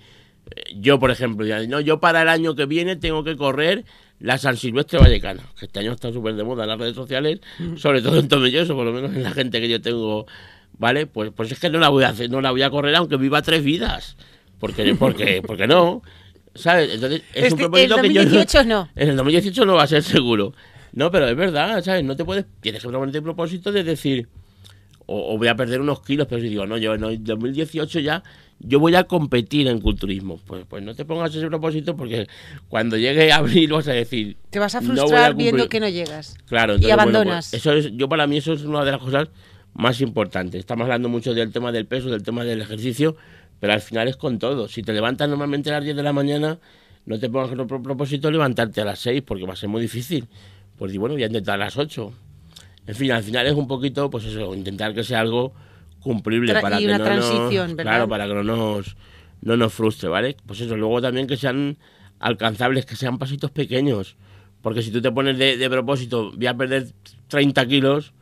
eh, 0.55 0.73
yo 0.75 0.97
por 0.97 1.11
ejemplo, 1.11 1.45
no, 1.67 1.81
yo 1.81 1.99
para 1.99 2.23
el 2.23 2.29
año 2.29 2.55
que 2.55 2.65
viene 2.65 2.95
tengo 2.95 3.23
que 3.23 3.37
correr 3.37 3.85
la 4.19 4.37
San 4.37 4.57
Silvestre 4.57 4.99
Vallecana, 4.99 5.43
que 5.57 5.65
este 5.65 5.79
año 5.79 5.93
está 5.93 6.11
súper 6.11 6.35
de 6.35 6.43
moda 6.43 6.63
en 6.63 6.69
las 6.69 6.79
redes 6.79 6.95
sociales, 6.95 7.39
sobre 7.77 8.01
todo 8.01 8.19
en 8.19 8.27
Tomelloso, 8.27 8.75
por 8.75 8.85
lo 8.85 8.91
menos 8.91 9.15
en 9.15 9.23
la 9.23 9.31
gente 9.31 9.61
que 9.61 9.69
yo 9.69 9.81
tengo, 9.81 10.25
¿vale? 10.77 11.07
Pues, 11.07 11.31
pues 11.35 11.51
es 11.51 11.59
que 11.59 11.69
no 11.69 11.79
la 11.79 11.89
voy 11.89 12.03
a 12.03 12.09
hacer, 12.09 12.29
no 12.29 12.41
la 12.41 12.51
voy 12.51 12.61
a 12.61 12.69
correr 12.69 12.95
aunque 12.95 13.17
viva 13.17 13.41
tres 13.41 13.63
vidas, 13.63 14.17
porque, 14.59 14.95
porque, 14.95 15.41
porque 15.47 15.67
no, 15.67 16.01
¿sabes? 16.53 16.93
Entonces 16.93 17.21
es 17.33 17.53
un 17.53 17.59
propósito 17.59 17.95
el 17.95 18.01
que 18.01 18.13
yo 18.13 18.23
2018 18.23 18.63
no. 18.65 18.89
en 18.95 19.09
el 19.09 19.15
2018 19.15 19.65
no 19.65 19.75
va 19.75 19.83
a 19.83 19.87
ser 19.87 20.03
seguro. 20.03 20.53
No, 20.91 21.11
pero 21.11 21.27
es 21.27 21.35
verdad, 21.35 21.83
¿sabes? 21.83 22.03
No 22.03 22.15
te 22.15 22.25
puedes. 22.25 22.45
Tienes 22.61 22.81
que 22.81 22.89
ponerte 22.89 23.19
el 23.19 23.23
propósito 23.23 23.71
de 23.71 23.83
decir. 23.83 24.27
O, 25.11 25.33
o 25.33 25.37
voy 25.37 25.47
a 25.47 25.55
perder 25.55 25.81
unos 25.81 26.01
kilos, 26.01 26.27
pero 26.29 26.39
si 26.41 26.49
digo, 26.49 26.65
no, 26.67 26.77
yo 26.77 26.93
en 26.93 27.03
el 27.03 27.23
2018 27.23 27.99
ya. 27.99 28.21
Yo 28.59 28.79
voy 28.79 28.93
a 28.95 29.05
competir 29.05 29.67
en 29.69 29.79
culturismo. 29.79 30.37
Pues, 30.45 30.65
pues 30.67 30.83
no 30.83 30.93
te 30.93 31.05
pongas 31.05 31.33
ese 31.33 31.47
propósito 31.47 31.95
porque 31.95 32.27
cuando 32.67 32.97
llegue 32.97 33.31
abril 33.31 33.71
vas 33.71 33.87
a 33.87 33.93
decir. 33.93 34.35
Te 34.49 34.59
vas 34.59 34.75
a 34.75 34.81
"No 34.81 34.87
voy 34.89 34.97
frustrar 34.97 35.29
cumplir". 35.31 35.53
viendo 35.53 35.69
que 35.69 35.79
no 35.79 35.87
llegas. 35.89 36.35
Claro, 36.45 36.73
y 36.73 36.75
entonces, 36.75 36.95
bueno, 36.97 37.11
abandonas. 37.19 37.49
pues, 37.51 37.61
eso 37.65 37.73
es, 37.73 37.91
yo 37.95 38.07
para 38.09 38.27
mí 38.27 38.37
eso 38.37 38.53
es 38.53 38.63
una 38.63 38.83
de 38.83 38.91
las 38.91 38.99
cosas 38.99 39.29
más 39.73 40.01
importantes. 40.01 40.59
Estamos 40.59 40.83
hablando 40.85 41.07
mucho 41.09 41.33
del 41.33 41.51
tema 41.53 41.71
del 41.71 41.85
peso, 41.85 42.09
del 42.09 42.21
tema 42.21 42.43
del 42.43 42.61
ejercicio, 42.61 43.15
pero 43.61 43.71
al 43.73 43.81
final 43.81 44.07
es 44.09 44.17
con 44.17 44.37
todo. 44.39 44.67
Si 44.67 44.83
te 44.83 44.91
levantas 44.93 45.29
normalmente 45.29 45.69
a 45.69 45.75
las 45.75 45.85
10 45.85 45.95
de 45.95 46.03
la 46.03 46.11
mañana, 46.13 46.59
no 47.05 47.17
te 47.17 47.29
pongas 47.29 47.49
pro- 47.65 47.81
propósito 47.81 48.29
levantarte 48.29 48.81
a 48.81 48.85
las 48.85 48.99
6 48.99 49.23
porque 49.25 49.45
va 49.45 49.53
a 49.53 49.55
ser 49.55 49.69
muy 49.69 49.81
difícil. 49.81 50.27
Pues 50.77 50.91
di, 50.91 50.97
bueno, 50.97 51.15
voy 51.15 51.23
a 51.23 51.27
intentar 51.27 51.55
a 51.55 51.65
las 51.65 51.77
8. 51.77 52.11
En 52.89 52.95
fin, 52.95 53.11
al 53.11 53.21
final 53.21 53.45
es 53.45 53.53
un 53.53 53.67
poquito, 53.67 54.09
pues 54.09 54.25
eso, 54.25 54.55
intentar 54.55 54.95
que 54.95 55.03
sea 55.03 55.19
algo 55.19 55.53
cumplible 55.99 56.55
Tra- 56.55 56.61
para 56.61 56.77
y 56.81 56.85
que 56.85 56.87
una 56.87 56.97
no 56.97 57.03
transición, 57.03 57.67
nos, 57.67 57.75
¿verdad? 57.75 57.91
Claro, 57.91 58.09
para 58.09 58.27
que 58.27 58.33
no 58.33 58.43
nos, 58.43 58.97
no 59.41 59.57
nos 59.57 59.71
frustre, 59.71 60.09
¿vale? 60.09 60.35
Pues 60.47 60.59
eso, 60.61 60.75
luego 60.75 60.99
también 60.99 61.27
que 61.27 61.37
sean 61.37 61.77
alcanzables, 62.17 62.87
que 62.87 62.95
sean 62.95 63.19
pasitos 63.19 63.51
pequeños. 63.51 64.15
Porque 64.63 64.81
si 64.81 64.89
tú 64.89 65.03
te 65.03 65.11
pones 65.11 65.37
de, 65.37 65.55
de 65.57 65.69
propósito, 65.69 66.31
voy 66.35 66.47
a 66.47 66.57
perder 66.57 66.87
30 67.27 67.63
kilos, 67.67 68.13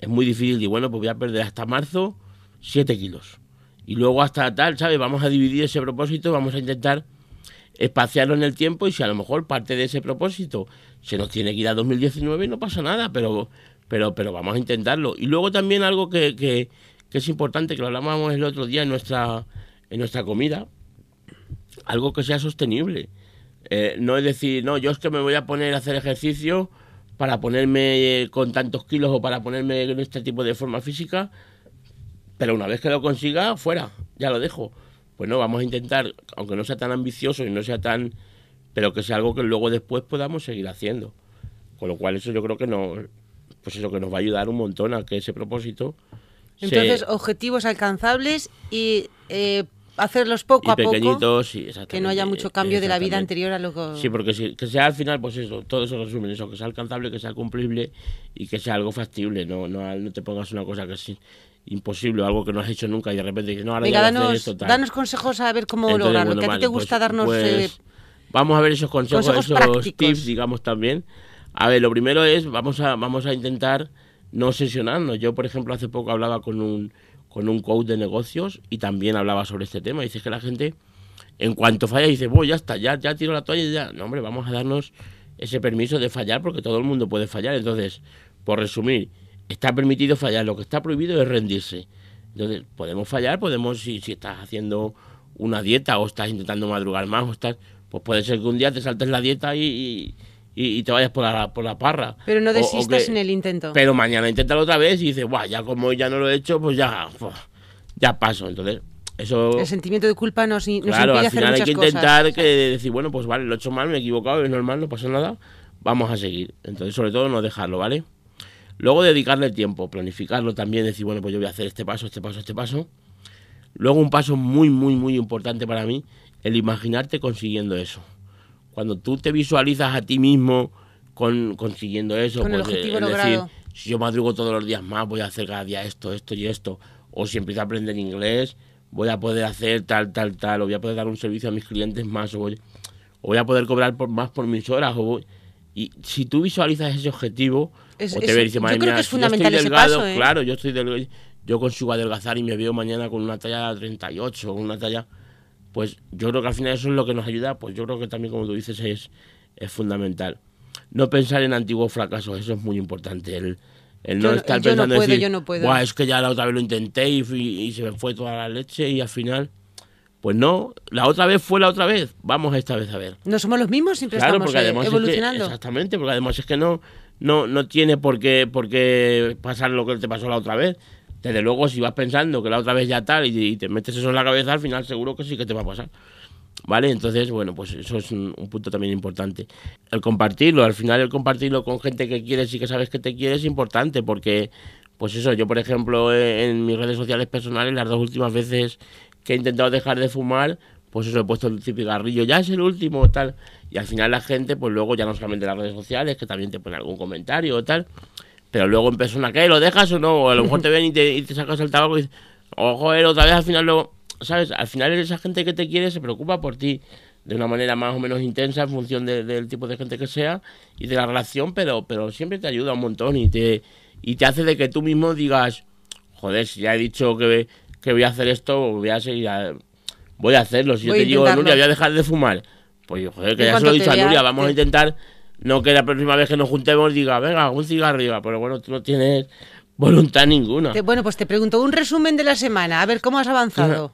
es 0.00 0.08
muy 0.08 0.24
difícil. 0.24 0.62
Y 0.62 0.66
bueno, 0.66 0.90
pues 0.90 1.00
voy 1.00 1.08
a 1.08 1.14
perder 1.16 1.42
hasta 1.42 1.66
marzo 1.66 2.16
7 2.60 2.96
kilos. 2.96 3.38
Y 3.84 3.96
luego 3.96 4.22
hasta 4.22 4.54
tal, 4.54 4.78
¿sabes? 4.78 4.98
Vamos 4.98 5.24
a 5.24 5.28
dividir 5.28 5.62
ese 5.64 5.78
propósito, 5.82 6.32
vamos 6.32 6.54
a 6.54 6.58
intentar 6.58 7.04
espaciarlo 7.78 8.32
en 8.32 8.42
el 8.42 8.54
tiempo 8.54 8.88
y 8.88 8.92
si 8.92 9.02
a 9.02 9.06
lo 9.06 9.14
mejor 9.14 9.46
parte 9.46 9.76
de 9.76 9.84
ese 9.84 10.00
propósito 10.00 10.66
se 11.02 11.18
nos 11.18 11.28
tiene 11.28 11.52
que 11.52 11.60
ir 11.60 11.68
a 11.68 11.74
2019 11.74 12.48
no 12.48 12.58
pasa 12.58 12.80
nada, 12.80 13.12
pero, 13.12 13.50
pero, 13.88 14.14
pero 14.14 14.32
vamos 14.32 14.54
a 14.54 14.58
intentarlo. 14.58 15.14
Y 15.16 15.26
luego 15.26 15.50
también 15.52 15.82
algo 15.82 16.10
que, 16.10 16.34
que, 16.36 16.68
es 17.12 17.28
importante, 17.28 17.76
que 17.76 17.80
lo 17.80 17.86
hablábamos 17.86 18.34
el 18.34 18.44
otro 18.44 18.66
día 18.66 18.82
en 18.82 18.88
nuestra, 18.88 19.46
en 19.90 19.98
nuestra 19.98 20.24
comida, 20.24 20.66
algo 21.84 22.12
que 22.12 22.22
sea 22.22 22.38
sostenible. 22.38 23.08
Eh, 23.70 23.96
no 23.98 24.16
es 24.16 24.24
decir, 24.24 24.64
no, 24.64 24.78
yo 24.78 24.90
es 24.90 24.98
que 24.98 25.10
me 25.10 25.20
voy 25.20 25.34
a 25.34 25.46
poner 25.46 25.74
a 25.74 25.78
hacer 25.78 25.96
ejercicio 25.96 26.70
para 27.16 27.40
ponerme 27.40 28.22
eh, 28.22 28.28
con 28.30 28.52
tantos 28.52 28.84
kilos 28.84 29.10
o 29.12 29.20
para 29.20 29.42
ponerme 29.42 29.82
en 29.82 29.98
este 29.98 30.20
tipo 30.20 30.44
de 30.44 30.54
forma 30.54 30.80
física, 30.80 31.30
pero 32.36 32.54
una 32.54 32.66
vez 32.66 32.80
que 32.80 32.90
lo 32.90 33.00
consiga, 33.00 33.56
fuera, 33.56 33.90
ya 34.18 34.30
lo 34.30 34.38
dejo. 34.38 34.72
Pues 35.16 35.30
no, 35.30 35.38
vamos 35.38 35.60
a 35.60 35.64
intentar, 35.64 36.14
aunque 36.36 36.56
no 36.56 36.64
sea 36.64 36.76
tan 36.76 36.92
ambicioso 36.92 37.44
y 37.44 37.50
no 37.50 37.62
sea 37.62 37.80
tan, 37.80 38.12
pero 38.74 38.92
que 38.92 39.02
sea 39.02 39.16
algo 39.16 39.34
que 39.34 39.42
luego 39.42 39.70
después 39.70 40.02
podamos 40.02 40.44
seguir 40.44 40.68
haciendo. 40.68 41.14
Con 41.78 41.88
lo 41.88 41.96
cual 41.96 42.16
eso 42.16 42.32
yo 42.32 42.42
creo 42.42 42.58
que 42.58 42.66
no, 42.66 42.96
pues 43.66 43.74
eso 43.74 43.90
que 43.90 43.98
nos 43.98 44.12
va 44.12 44.18
a 44.18 44.20
ayudar 44.20 44.48
un 44.48 44.54
montón 44.54 44.94
a 44.94 45.04
que 45.04 45.16
ese 45.16 45.32
propósito. 45.32 45.96
Entonces, 46.60 47.04
objetivos 47.08 47.64
alcanzables 47.64 48.48
y 48.70 49.10
eh, 49.28 49.64
hacerlos 49.96 50.44
poco 50.44 50.70
a 50.70 50.76
poco. 50.76 50.92
que 51.88 52.00
no 52.00 52.08
haya 52.08 52.26
mucho 52.26 52.50
cambio 52.50 52.80
de 52.80 52.86
la 52.86 53.00
vida 53.00 53.18
anterior 53.18 53.50
a 53.50 53.58
lo 53.58 53.74
que... 53.74 54.00
Sí, 54.00 54.08
porque 54.08 54.32
si, 54.34 54.54
que 54.54 54.68
sea 54.68 54.86
al 54.86 54.94
final, 54.94 55.20
pues 55.20 55.36
eso, 55.38 55.62
todo 55.62 55.82
eso 55.82 55.98
resume 55.98 56.30
eso, 56.30 56.48
que 56.48 56.56
sea 56.56 56.66
alcanzable, 56.66 57.10
que 57.10 57.18
sea 57.18 57.34
cumplible 57.34 57.90
y 58.36 58.46
que 58.46 58.60
sea 58.60 58.74
algo 58.74 58.92
factible, 58.92 59.44
no, 59.44 59.66
no, 59.66 59.96
no 59.96 60.12
te 60.12 60.22
pongas 60.22 60.52
una 60.52 60.64
cosa 60.64 60.86
que 60.86 60.92
es 60.92 61.10
imposible 61.64 62.24
algo 62.24 62.44
que 62.44 62.52
no 62.52 62.60
has 62.60 62.70
hecho 62.70 62.86
nunca 62.86 63.12
y 63.12 63.16
de 63.16 63.24
repente 63.24 63.50
dices, 63.50 63.64
no, 63.64 63.72
ahora 63.72 63.82
Venga, 63.82 63.98
ya 63.98 64.12
danos, 64.12 64.32
esto, 64.32 64.54
danos 64.54 64.92
consejos 64.92 65.40
a 65.40 65.52
ver 65.52 65.66
cómo 65.66 65.98
lograrlo, 65.98 66.36
que 66.36 66.46
a 66.46 66.54
ti 66.54 66.60
te 66.60 66.66
gusta 66.68 66.98
pues, 66.98 67.00
darnos... 67.00 67.26
Pues, 67.26 67.44
eh, 67.44 67.70
vamos 68.30 68.56
a 68.56 68.60
ver 68.60 68.70
esos 68.70 68.88
consejos, 68.88 69.26
esos 69.26 69.96
tips, 69.96 70.24
digamos, 70.24 70.62
también. 70.62 71.04
A 71.58 71.68
ver, 71.68 71.80
lo 71.80 71.90
primero 71.90 72.22
es, 72.22 72.46
vamos 72.46 72.80
a, 72.80 72.96
vamos 72.96 73.24
a 73.24 73.32
intentar 73.32 73.88
no 74.30 74.48
obsesionarnos. 74.48 75.18
Yo, 75.18 75.34
por 75.34 75.46
ejemplo, 75.46 75.72
hace 75.72 75.88
poco 75.88 76.10
hablaba 76.10 76.42
con 76.42 76.60
un, 76.60 76.92
con 77.30 77.48
un 77.48 77.60
coach 77.60 77.86
de 77.86 77.96
negocios 77.96 78.60
y 78.68 78.76
también 78.76 79.16
hablaba 79.16 79.46
sobre 79.46 79.64
este 79.64 79.80
tema. 79.80 80.02
Dice 80.02 80.20
que 80.20 80.28
la 80.28 80.38
gente, 80.38 80.74
en 81.38 81.54
cuanto 81.54 81.88
falla, 81.88 82.08
dice, 82.08 82.26
bueno, 82.26 82.44
ya 82.44 82.56
está, 82.56 82.76
ya, 82.76 82.98
ya 82.98 83.14
tiro 83.14 83.32
la 83.32 83.42
toalla 83.42 83.62
y 83.62 83.72
ya. 83.72 83.90
No, 83.92 84.04
hombre, 84.04 84.20
vamos 84.20 84.46
a 84.46 84.52
darnos 84.52 84.92
ese 85.38 85.58
permiso 85.58 85.98
de 85.98 86.10
fallar 86.10 86.42
porque 86.42 86.60
todo 86.60 86.76
el 86.76 86.84
mundo 86.84 87.08
puede 87.08 87.26
fallar. 87.26 87.54
Entonces, 87.54 88.02
por 88.44 88.58
resumir, 88.58 89.08
está 89.48 89.74
permitido 89.74 90.14
fallar, 90.14 90.44
lo 90.44 90.56
que 90.56 90.62
está 90.62 90.82
prohibido 90.82 91.22
es 91.22 91.26
rendirse. 91.26 91.88
Entonces, 92.34 92.64
podemos 92.76 93.08
fallar, 93.08 93.40
podemos, 93.40 93.80
si, 93.80 94.02
si 94.02 94.12
estás 94.12 94.42
haciendo 94.42 94.94
una 95.38 95.62
dieta 95.62 95.96
o 95.96 96.06
estás 96.06 96.28
intentando 96.28 96.68
madrugar 96.68 97.06
más 97.06 97.24
o 97.24 97.32
estás, 97.32 97.56
pues 97.88 98.02
puede 98.02 98.22
ser 98.22 98.40
que 98.40 98.46
un 98.46 98.58
día 98.58 98.72
te 98.72 98.82
saltes 98.82 99.08
la 99.08 99.22
dieta 99.22 99.56
y 99.56 99.62
y, 99.62 100.14
te 100.56 100.90
vayas 100.90 101.10
por 101.10 101.22
la, 101.22 101.52
por 101.52 101.64
la 101.64 101.78
parra. 101.78 102.16
Pero 102.24 102.40
no 102.40 102.52
desistas 102.54 103.08
en 103.10 103.18
el 103.18 103.30
intento. 103.30 103.72
Pero 103.74 103.92
mañana 103.92 104.28
inténtalo 104.28 104.62
otra 104.62 104.78
vez 104.78 105.00
y 105.02 105.06
dices, 105.08 105.24
Buah, 105.26 105.46
ya 105.46 105.62
como 105.62 105.92
ya 105.92 106.08
no 106.08 106.18
lo 106.18 106.30
he 106.30 106.34
hecho, 106.34 106.58
pues 106.58 106.78
ya, 106.78 107.08
ya 107.96 108.18
paso. 108.18 108.48
Entonces, 108.48 108.80
eso... 109.18 109.58
El 109.58 109.66
sentimiento 109.66 110.06
de 110.06 110.14
culpa 110.14 110.46
nos, 110.46 110.66
nos 110.66 110.80
claro, 110.80 111.18
al 111.18 111.30
final 111.30 111.54
hay 111.54 111.60
que 111.60 111.72
intentar 111.72 112.32
que 112.32 112.42
decir, 112.42 112.90
bueno, 112.90 113.10
pues 113.10 113.26
vale, 113.26 113.44
lo 113.44 113.52
he 113.52 113.56
hecho 113.56 113.70
mal, 113.70 113.88
me 113.88 113.96
he 113.96 114.00
equivocado, 114.00 114.44
es 114.44 114.50
normal, 114.50 114.80
no 114.80 114.88
pasa 114.88 115.08
nada, 115.08 115.36
vamos 115.80 116.10
a 116.10 116.16
seguir. 116.16 116.54
Entonces, 116.64 116.94
sobre 116.94 117.10
todo, 117.10 117.28
no 117.28 117.42
dejarlo, 117.42 117.76
¿vale? 117.76 118.04
Luego 118.78 119.02
dedicarle 119.02 119.50
tiempo, 119.50 119.90
planificarlo 119.90 120.54
también, 120.54 120.86
decir, 120.86 121.04
bueno, 121.04 121.20
pues 121.20 121.32
yo 121.32 121.38
voy 121.38 121.48
a 121.48 121.50
hacer 121.50 121.66
este 121.66 121.84
paso, 121.84 122.06
este 122.06 122.22
paso, 122.22 122.38
este 122.38 122.54
paso. 122.54 122.88
Luego 123.74 124.00
un 124.00 124.08
paso 124.08 124.36
muy, 124.36 124.70
muy, 124.70 124.96
muy 124.96 125.16
importante 125.16 125.66
para 125.66 125.84
mí, 125.84 126.02
el 126.42 126.56
imaginarte 126.56 127.20
consiguiendo 127.20 127.76
eso 127.76 128.00
cuando 128.76 128.98
tú 128.98 129.16
te 129.16 129.32
visualizas 129.32 129.94
a 129.94 130.02
ti 130.02 130.18
mismo 130.18 130.70
con, 131.14 131.54
consiguiendo 131.56 132.14
eso, 132.14 132.42
con 132.42 132.52
el 132.52 132.60
pues, 132.60 132.76
objetivo 132.76 133.08
decir, 133.08 133.40
si 133.72 133.88
yo 133.88 133.98
madrugo 133.98 134.34
todos 134.34 134.52
los 134.52 134.66
días 134.66 134.82
más, 134.82 135.08
voy 135.08 135.20
a 135.20 135.24
hacer 135.24 135.46
cada 135.46 135.64
día 135.64 135.82
esto, 135.82 136.12
esto 136.12 136.34
y 136.34 136.46
esto, 136.46 136.78
o 137.10 137.26
si 137.26 137.38
empiezo 137.38 137.62
a 137.62 137.64
aprender 137.64 137.96
inglés, 137.96 138.58
voy 138.90 139.08
a 139.08 139.18
poder 139.18 139.46
hacer 139.46 139.80
tal, 139.80 140.12
tal, 140.12 140.36
tal, 140.36 140.60
o 140.60 140.64
voy 140.66 140.74
a 140.74 140.80
poder 140.82 140.94
dar 140.94 141.06
un 141.06 141.16
servicio 141.16 141.48
a 141.48 141.52
mis 141.52 141.64
clientes 141.64 142.04
más, 142.04 142.34
o 142.34 142.50
voy, 143.22 143.38
a 143.38 143.46
poder 143.46 143.64
cobrar 143.64 143.96
por, 143.96 144.10
más 144.10 144.28
por 144.28 144.46
mis 144.46 144.68
horas, 144.68 144.94
o 144.94 145.20
y 145.74 145.90
si 146.02 146.26
tú 146.26 146.42
visualizas 146.42 146.94
ese 146.94 147.08
objetivo, 147.08 147.72
o 147.94 148.20
te 148.20 148.34
ves, 148.34 148.52
yo 148.52 148.60
creo 148.60 148.94
que 148.94 149.00
es 149.00 149.08
fundamental 149.08 149.54
ese 149.54 149.70
paso, 149.70 150.06
¿eh? 150.06 150.16
claro, 150.16 150.42
yo 150.42 150.52
estoy 150.52 150.72
delgado, 150.72 151.02
yo 151.46 151.58
consigo 151.58 151.94
adelgazar 151.94 152.36
y 152.36 152.42
me 152.42 152.58
veo 152.58 152.74
mañana 152.74 153.08
con 153.08 153.22
una 153.22 153.38
talla 153.38 153.74
38, 153.74 154.52
con 154.52 154.62
una 154.62 154.78
talla 154.78 155.06
pues 155.76 155.98
yo 156.10 156.30
creo 156.30 156.40
que 156.40 156.48
al 156.48 156.54
final 156.54 156.72
eso 156.72 156.88
es 156.88 156.94
lo 156.94 157.04
que 157.04 157.12
nos 157.12 157.26
ayuda, 157.26 157.58
pues 157.58 157.74
yo 157.74 157.84
creo 157.84 157.98
que 157.98 158.08
también, 158.08 158.32
como 158.32 158.46
tú 158.46 158.54
dices, 158.54 158.80
es, 158.80 159.10
es 159.56 159.70
fundamental. 159.70 160.38
No 160.90 161.10
pensar 161.10 161.42
en 161.42 161.52
antiguos 161.52 161.92
fracasos, 161.92 162.38
eso 162.38 162.54
es 162.54 162.62
muy 162.62 162.78
importante. 162.78 163.36
El, 163.36 163.58
no 164.18 164.32
estar 164.32 164.62
pensando 164.62 164.86
no 164.86 164.94
puedo, 164.94 165.06
decir, 165.06 165.20
yo 165.20 165.28
no 165.28 165.44
puedo. 165.44 165.76
es 165.76 165.92
que 165.92 166.06
ya 166.06 166.22
la 166.22 166.30
otra 166.30 166.46
vez 166.46 166.54
lo 166.54 166.60
intenté 166.60 167.10
y, 167.10 167.72
se 167.72 167.82
me 167.82 167.92
fue 167.92 168.14
toda 168.14 168.34
la 168.34 168.48
leche 168.48 168.88
y 168.88 169.02
al 169.02 169.10
final... 169.10 169.50
Pues 170.22 170.34
no, 170.34 170.72
la 170.90 171.06
otra 171.06 171.26
vez 171.26 171.42
fue 171.42 171.60
la 171.60 171.68
otra 171.68 171.84
vez. 171.84 172.14
Vamos 172.22 172.56
esta 172.56 172.74
vez 172.74 172.90
a 172.94 172.96
ver. 172.96 173.18
No 173.26 173.38
somos 173.38 173.58
los 173.58 173.68
mismos, 173.68 173.98
siempre 173.98 174.18
estamos 174.18 174.46
porque 174.46 174.58
además 174.58 174.86
evolucionando. 174.86 175.44
exactamente, 175.44 175.98
porque 175.98 176.12
además 176.12 176.38
es 176.38 176.46
que 176.46 176.56
no, 176.56 176.80
no, 177.20 177.46
no 177.46 177.68
tiene 177.68 177.98
por 177.98 178.18
qué, 178.18 178.48
por 178.50 178.70
qué 178.70 179.36
pasar 179.42 179.72
lo 179.72 179.84
que 179.84 179.98
te 179.98 180.08
pasó 180.08 180.26
la 180.30 180.38
otra 180.38 180.56
vez 180.56 180.78
desde 181.22 181.42
luego 181.42 181.68
si 181.68 181.80
vas 181.80 181.92
pensando 181.92 182.42
que 182.42 182.50
la 182.50 182.58
otra 182.58 182.72
vez 182.72 182.88
ya 182.88 183.04
tal 183.04 183.26
y, 183.26 183.56
te 183.56 183.68
metes 183.68 183.96
eso 183.96 184.08
en 184.08 184.14
la 184.14 184.24
cabeza, 184.24 184.52
al 184.52 184.60
final 184.60 184.84
seguro 184.84 185.16
que 185.16 185.24
sí 185.24 185.36
que 185.36 185.46
te 185.46 185.54
va 185.54 185.62
a 185.62 185.64
pasar. 185.64 185.88
¿Vale? 186.66 186.90
Entonces, 186.90 187.30
bueno, 187.30 187.54
pues 187.54 187.74
eso 187.74 187.98
es 187.98 188.10
un, 188.10 188.32
punto 188.50 188.70
también 188.70 188.92
importante. 188.92 189.46
El 189.90 190.00
compartirlo, 190.00 190.64
al 190.64 190.74
final 190.74 191.00
el 191.00 191.08
compartirlo 191.08 191.62
con 191.64 191.78
gente 191.80 192.08
que 192.08 192.24
quieres 192.24 192.52
y 192.54 192.58
que 192.58 192.66
sabes 192.66 192.88
que 192.88 192.98
te 192.98 193.14
quieres 193.14 193.40
es 193.40 193.44
importante 193.44 194.02
porque, 194.02 194.50
pues 194.96 195.14
eso, 195.14 195.32
yo 195.34 195.46
por 195.46 195.58
ejemplo 195.58 196.14
en, 196.14 196.64
mis 196.64 196.76
redes 196.76 196.96
sociales 196.96 197.26
personales, 197.26 197.74
las 197.74 197.88
dos 197.88 198.00
últimas 198.00 198.32
veces 198.32 198.78
que 199.22 199.34
he 199.34 199.36
intentado 199.36 199.70
dejar 199.70 199.98
de 199.98 200.08
fumar, 200.08 200.58
pues 200.90 201.06
eso 201.08 201.20
he 201.20 201.24
puesto 201.24 201.48
el 201.48 201.62
cigarrillo, 201.62 202.24
ya 202.24 202.38
es 202.38 202.48
el 202.48 202.60
último, 202.60 203.10
tal. 203.10 203.36
Y 203.70 203.78
al 203.78 203.86
final 203.86 204.10
la 204.10 204.20
gente, 204.20 204.56
pues 204.56 204.72
luego 204.72 204.94
ya 204.96 205.04
no 205.04 205.14
solamente 205.14 205.44
en 205.44 205.50
las 205.50 205.58
redes 205.58 205.74
sociales, 205.74 206.16
que 206.16 206.26
también 206.26 206.50
te 206.50 206.58
pone 206.58 206.76
algún 206.76 206.96
comentario 206.96 207.56
o 207.56 207.64
tal, 207.64 207.86
pero 208.50 208.66
luego 208.66 208.88
en 208.88 208.96
persona, 208.96 209.32
¿qué? 209.32 209.48
¿Lo 209.48 209.60
dejas 209.60 209.90
o 209.92 209.98
no? 209.98 210.22
O 210.22 210.30
a 210.30 210.34
lo 210.34 210.44
mejor 210.44 210.62
te 210.62 210.70
ven 210.70 210.84
y 210.84 210.92
te, 210.92 211.34
sacas 211.34 211.60
el 211.60 211.70
tabaco 211.70 211.98
y 211.98 212.02
dices, 212.02 212.16
ojo, 212.56 212.86
oh, 212.86 213.08
otra 213.08 213.24
vez 213.24 213.34
al 213.34 213.42
final 213.42 213.64
luego, 213.64 213.92
¿sabes? 214.20 214.50
Al 214.50 214.66
final 214.66 214.92
esa 214.92 215.18
gente 215.18 215.44
que 215.44 215.52
te 215.52 215.68
quiere 215.68 215.90
se 215.90 216.00
preocupa 216.00 216.40
por 216.40 216.56
ti 216.56 216.80
de 217.24 217.34
una 217.34 217.48
manera 217.48 217.74
más 217.74 217.94
o 217.94 217.98
menos 217.98 218.20
intensa 218.20 218.62
en 218.62 218.68
función 218.68 219.04
del 219.04 219.48
tipo 219.48 219.66
de 219.66 219.76
gente 219.76 219.98
que 219.98 220.06
sea 220.06 220.42
y 220.78 220.86
de 220.86 220.94
la 220.94 221.06
relación, 221.06 221.54
pero, 221.54 221.86
pero 221.86 222.12
siempre 222.12 222.38
te 222.38 222.46
ayuda 222.46 222.72
un 222.72 222.80
montón 222.80 223.16
y 223.16 223.28
te, 223.28 223.62
y 224.00 224.14
te 224.14 224.26
hace 224.26 224.44
de 224.44 224.56
que 224.56 224.68
tú 224.68 224.80
mismo 224.80 225.12
digas, 225.12 225.64
joder, 226.14 226.46
si 226.46 226.60
ya 226.60 226.74
he 226.76 226.78
dicho 226.78 227.16
que, 227.16 227.48
que 227.80 227.92
voy 227.92 228.04
a 228.04 228.08
hacer 228.08 228.28
esto, 228.28 228.72
voy 228.72 228.90
a 228.90 229.00
seguir, 229.00 229.28
voy 230.18 230.34
a 230.34 230.40
hacerlo. 230.40 230.76
Si 230.76 230.86
yo 230.86 230.92
te 230.92 231.04
digo, 231.04 231.28
Nuria, 231.34 231.54
voy 231.54 231.62
a 231.62 231.68
dejar 231.68 231.92
de 231.92 232.04
fumar, 232.04 232.42
pues 232.86 233.08
joder, 233.12 233.36
que 233.36 233.44
ya 233.44 233.58
se 233.58 233.64
lo 233.64 233.72
he 233.72 233.74
dicho 233.74 233.90
a 233.90 233.96
Nuria, 233.96 234.22
vamos 234.22 234.46
a 234.46 234.50
intentar 234.50 234.96
no 235.38 235.62
que 235.62 235.72
la 235.72 235.84
próxima 235.84 236.16
vez 236.16 236.28
que 236.28 236.36
nos 236.36 236.48
juntemos 236.48 236.94
diga, 236.94 237.18
venga, 237.20 237.50
un 237.50 237.64
cigarrillo, 237.64 238.20
pero 238.22 238.38
bueno, 238.38 238.60
tú 238.60 238.72
no 238.72 238.82
tienes 238.82 239.26
voluntad 239.76 240.26
ninguna. 240.26 240.72
bueno, 240.82 241.02
pues 241.02 241.16
te 241.16 241.26
pregunto 241.26 241.60
un 241.60 241.72
resumen 241.72 242.16
de 242.16 242.24
la 242.24 242.34
semana, 242.34 242.82
a 242.82 242.86
ver 242.86 243.00
cómo 243.00 243.18
has 243.18 243.28
avanzado. 243.28 243.92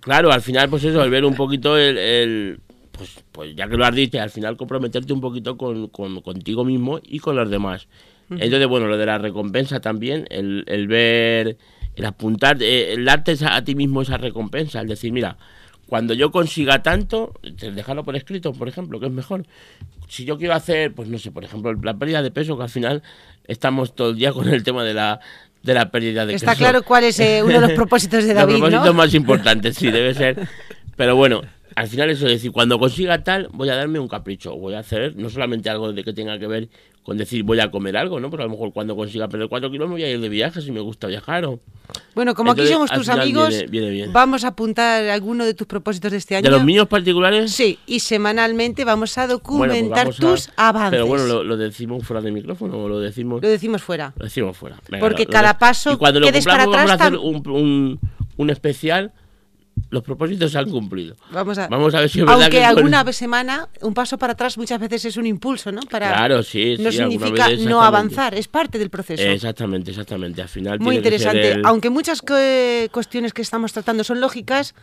Claro, 0.00 0.32
al 0.32 0.40
final, 0.40 0.68
pues 0.68 0.84
eso, 0.84 1.00
al 1.00 1.10
ver 1.10 1.24
un 1.24 1.34
poquito 1.34 1.76
el, 1.76 2.60
pues, 2.90 3.22
pues 3.30 3.54
ya 3.54 3.68
que 3.68 3.76
lo 3.76 3.84
has 3.84 3.94
dicho, 3.94 4.20
al 4.20 4.30
final 4.30 4.56
comprometerte 4.56 5.12
un 5.12 5.20
poquito 5.20 5.56
con, 5.56 5.88
contigo 5.88 6.64
mismo 6.64 7.00
y 7.02 7.18
con 7.18 7.36
los 7.36 7.50
demás. 7.50 7.88
Entonces, 8.30 8.66
bueno, 8.66 8.86
lo 8.86 8.96
de 8.96 9.04
la 9.04 9.18
recompensa 9.18 9.80
también, 9.80 10.26
el, 10.30 10.64
el 10.66 10.86
ver, 10.86 11.58
el 11.94 12.04
apuntar, 12.06 12.62
eh, 12.62 12.94
el 12.94 13.04
darte 13.04 13.36
a 13.44 13.62
ti 13.62 13.74
mismo 13.74 14.00
esa 14.00 14.16
recompensa, 14.16 14.80
el 14.80 14.88
decir, 14.88 15.12
mira, 15.12 15.36
cuando 15.86 16.14
yo 16.14 16.30
consiga 16.30 16.82
tanto, 16.82 17.34
dejarlo 17.42 18.04
por 18.04 18.16
escrito, 18.16 18.54
por 18.54 18.68
ejemplo, 18.68 18.98
que 18.98 19.06
es 19.06 19.12
mejor. 19.12 19.44
Si 20.12 20.26
yo 20.26 20.36
quiero 20.36 20.52
hacer, 20.52 20.92
pues 20.92 21.08
no 21.08 21.16
sé, 21.16 21.30
por 21.30 21.42
ejemplo, 21.42 21.72
la 21.72 21.96
pérdida 21.96 22.20
de 22.20 22.30
peso, 22.30 22.54
que 22.58 22.64
al 22.64 22.68
final 22.68 23.02
estamos 23.46 23.94
todo 23.94 24.10
el 24.10 24.16
día 24.16 24.30
con 24.30 24.46
el 24.46 24.62
tema 24.62 24.84
de 24.84 24.92
la, 24.92 25.20
de 25.62 25.72
la 25.72 25.90
pérdida 25.90 26.26
de 26.26 26.34
peso. 26.34 26.44
Está 26.44 26.54
claro 26.54 26.82
cuál 26.82 27.04
es 27.04 27.18
eh, 27.18 27.42
uno 27.42 27.54
de 27.54 27.60
los 27.60 27.72
propósitos 27.74 28.22
de 28.24 28.34
David, 28.34 28.58
Los 28.58 28.60
propósitos 28.60 28.94
más 28.94 29.14
importantes, 29.14 29.74
sí, 29.74 29.90
debe 29.90 30.12
ser. 30.12 30.46
Pero 30.96 31.16
bueno, 31.16 31.40
al 31.76 31.88
final 31.88 32.10
eso 32.10 32.26
es 32.26 32.32
decir, 32.32 32.52
cuando 32.52 32.78
consiga 32.78 33.24
tal, 33.24 33.48
voy 33.54 33.70
a 33.70 33.74
darme 33.74 34.00
un 34.00 34.06
capricho, 34.06 34.54
voy 34.54 34.74
a 34.74 34.80
hacer 34.80 35.16
no 35.16 35.30
solamente 35.30 35.70
algo 35.70 35.90
de 35.94 36.04
que 36.04 36.12
tenga 36.12 36.38
que 36.38 36.46
ver 36.46 36.68
con 37.02 37.18
decir 37.18 37.42
voy 37.42 37.58
a 37.58 37.70
comer 37.70 37.96
algo, 37.96 38.20
¿no? 38.20 38.30
Pero 38.30 38.44
a 38.44 38.46
lo 38.46 38.52
mejor 38.52 38.72
cuando 38.72 38.94
consiga 38.94 39.28
perder 39.28 39.48
cuatro 39.48 39.70
kilos 39.70 39.88
me 39.88 39.94
voy 39.94 40.04
a 40.04 40.10
ir 40.10 40.20
de 40.20 40.28
viaje 40.28 40.60
si 40.60 40.70
me 40.70 40.80
gusta 40.80 41.08
viajar 41.08 41.44
o... 41.44 41.58
Bueno, 42.14 42.34
como 42.34 42.52
aquí 42.52 42.66
somos 42.66 42.90
tus 42.90 43.08
amigos, 43.08 43.54
vamos 44.12 44.44
a 44.44 44.48
apuntar 44.48 45.08
alguno 45.08 45.44
de 45.44 45.54
tus 45.54 45.66
propósitos 45.66 46.12
de 46.12 46.18
este 46.18 46.36
año. 46.36 46.44
¿De 46.44 46.50
los 46.50 46.64
míos 46.64 46.86
particulares? 46.88 47.52
Sí, 47.52 47.78
y 47.86 48.00
semanalmente 48.00 48.84
vamos 48.84 49.18
a 49.18 49.22
pues 49.22 49.30
documentar 49.30 50.14
tus 50.14 50.50
avances. 50.56 50.90
Pero 50.92 51.06
bueno, 51.06 51.42
¿lo, 51.42 51.56
decimos 51.56 52.06
fuera 52.06 52.20
de 52.20 52.30
micrófono 52.30 52.84
o 52.84 52.88
lo 52.88 53.00
decimos...? 53.00 53.42
Lo 53.42 53.48
decimos 53.48 53.82
fuera. 53.82 54.12
Lo 54.16 54.24
decimos 54.24 54.56
fuera. 54.56 54.80
Porque 55.00 55.26
cada 55.26 55.58
paso 55.58 55.92
y 55.92 55.96
cuando 55.96 56.20
lo 56.20 56.30
vamos 56.30 56.90
a 56.90 56.94
hacer 56.94 57.16
un, 57.16 57.98
un 58.36 58.50
especial 58.50 59.12
los 59.92 60.02
propósitos 60.02 60.50
se 60.50 60.58
han 60.58 60.70
cumplido. 60.70 61.14
Vamos 61.30 61.58
a, 61.58 61.68
Vamos 61.68 61.94
a 61.94 62.00
ver 62.00 62.08
si 62.08 62.20
es 62.20 62.24
verdad 62.24 62.42
Aunque 62.42 62.64
alguna 62.64 63.12
semana, 63.12 63.68
un 63.82 63.92
paso 63.92 64.16
para 64.16 64.32
atrás 64.32 64.56
muchas 64.56 64.80
veces 64.80 65.04
es 65.04 65.18
un 65.18 65.26
impulso, 65.26 65.70
¿no? 65.70 65.82
Para, 65.82 66.08
claro, 66.08 66.42
sí, 66.42 66.76
No 66.78 66.90
significa 66.90 67.50
no 67.58 67.82
avanzar, 67.82 68.34
es 68.34 68.48
parte 68.48 68.78
del 68.78 68.88
proceso. 68.88 69.22
Exactamente, 69.22 69.90
exactamente. 69.90 70.40
Al 70.40 70.48
final 70.48 70.80
Muy 70.80 70.96
interesante. 70.96 71.60
Aunque 71.64 71.90
muchas 71.90 72.22
cuestiones 72.22 73.34
que 73.34 73.42
estamos 73.42 73.74
tratando 73.74 74.02
son 74.02 74.22
lógicas, 74.22 74.74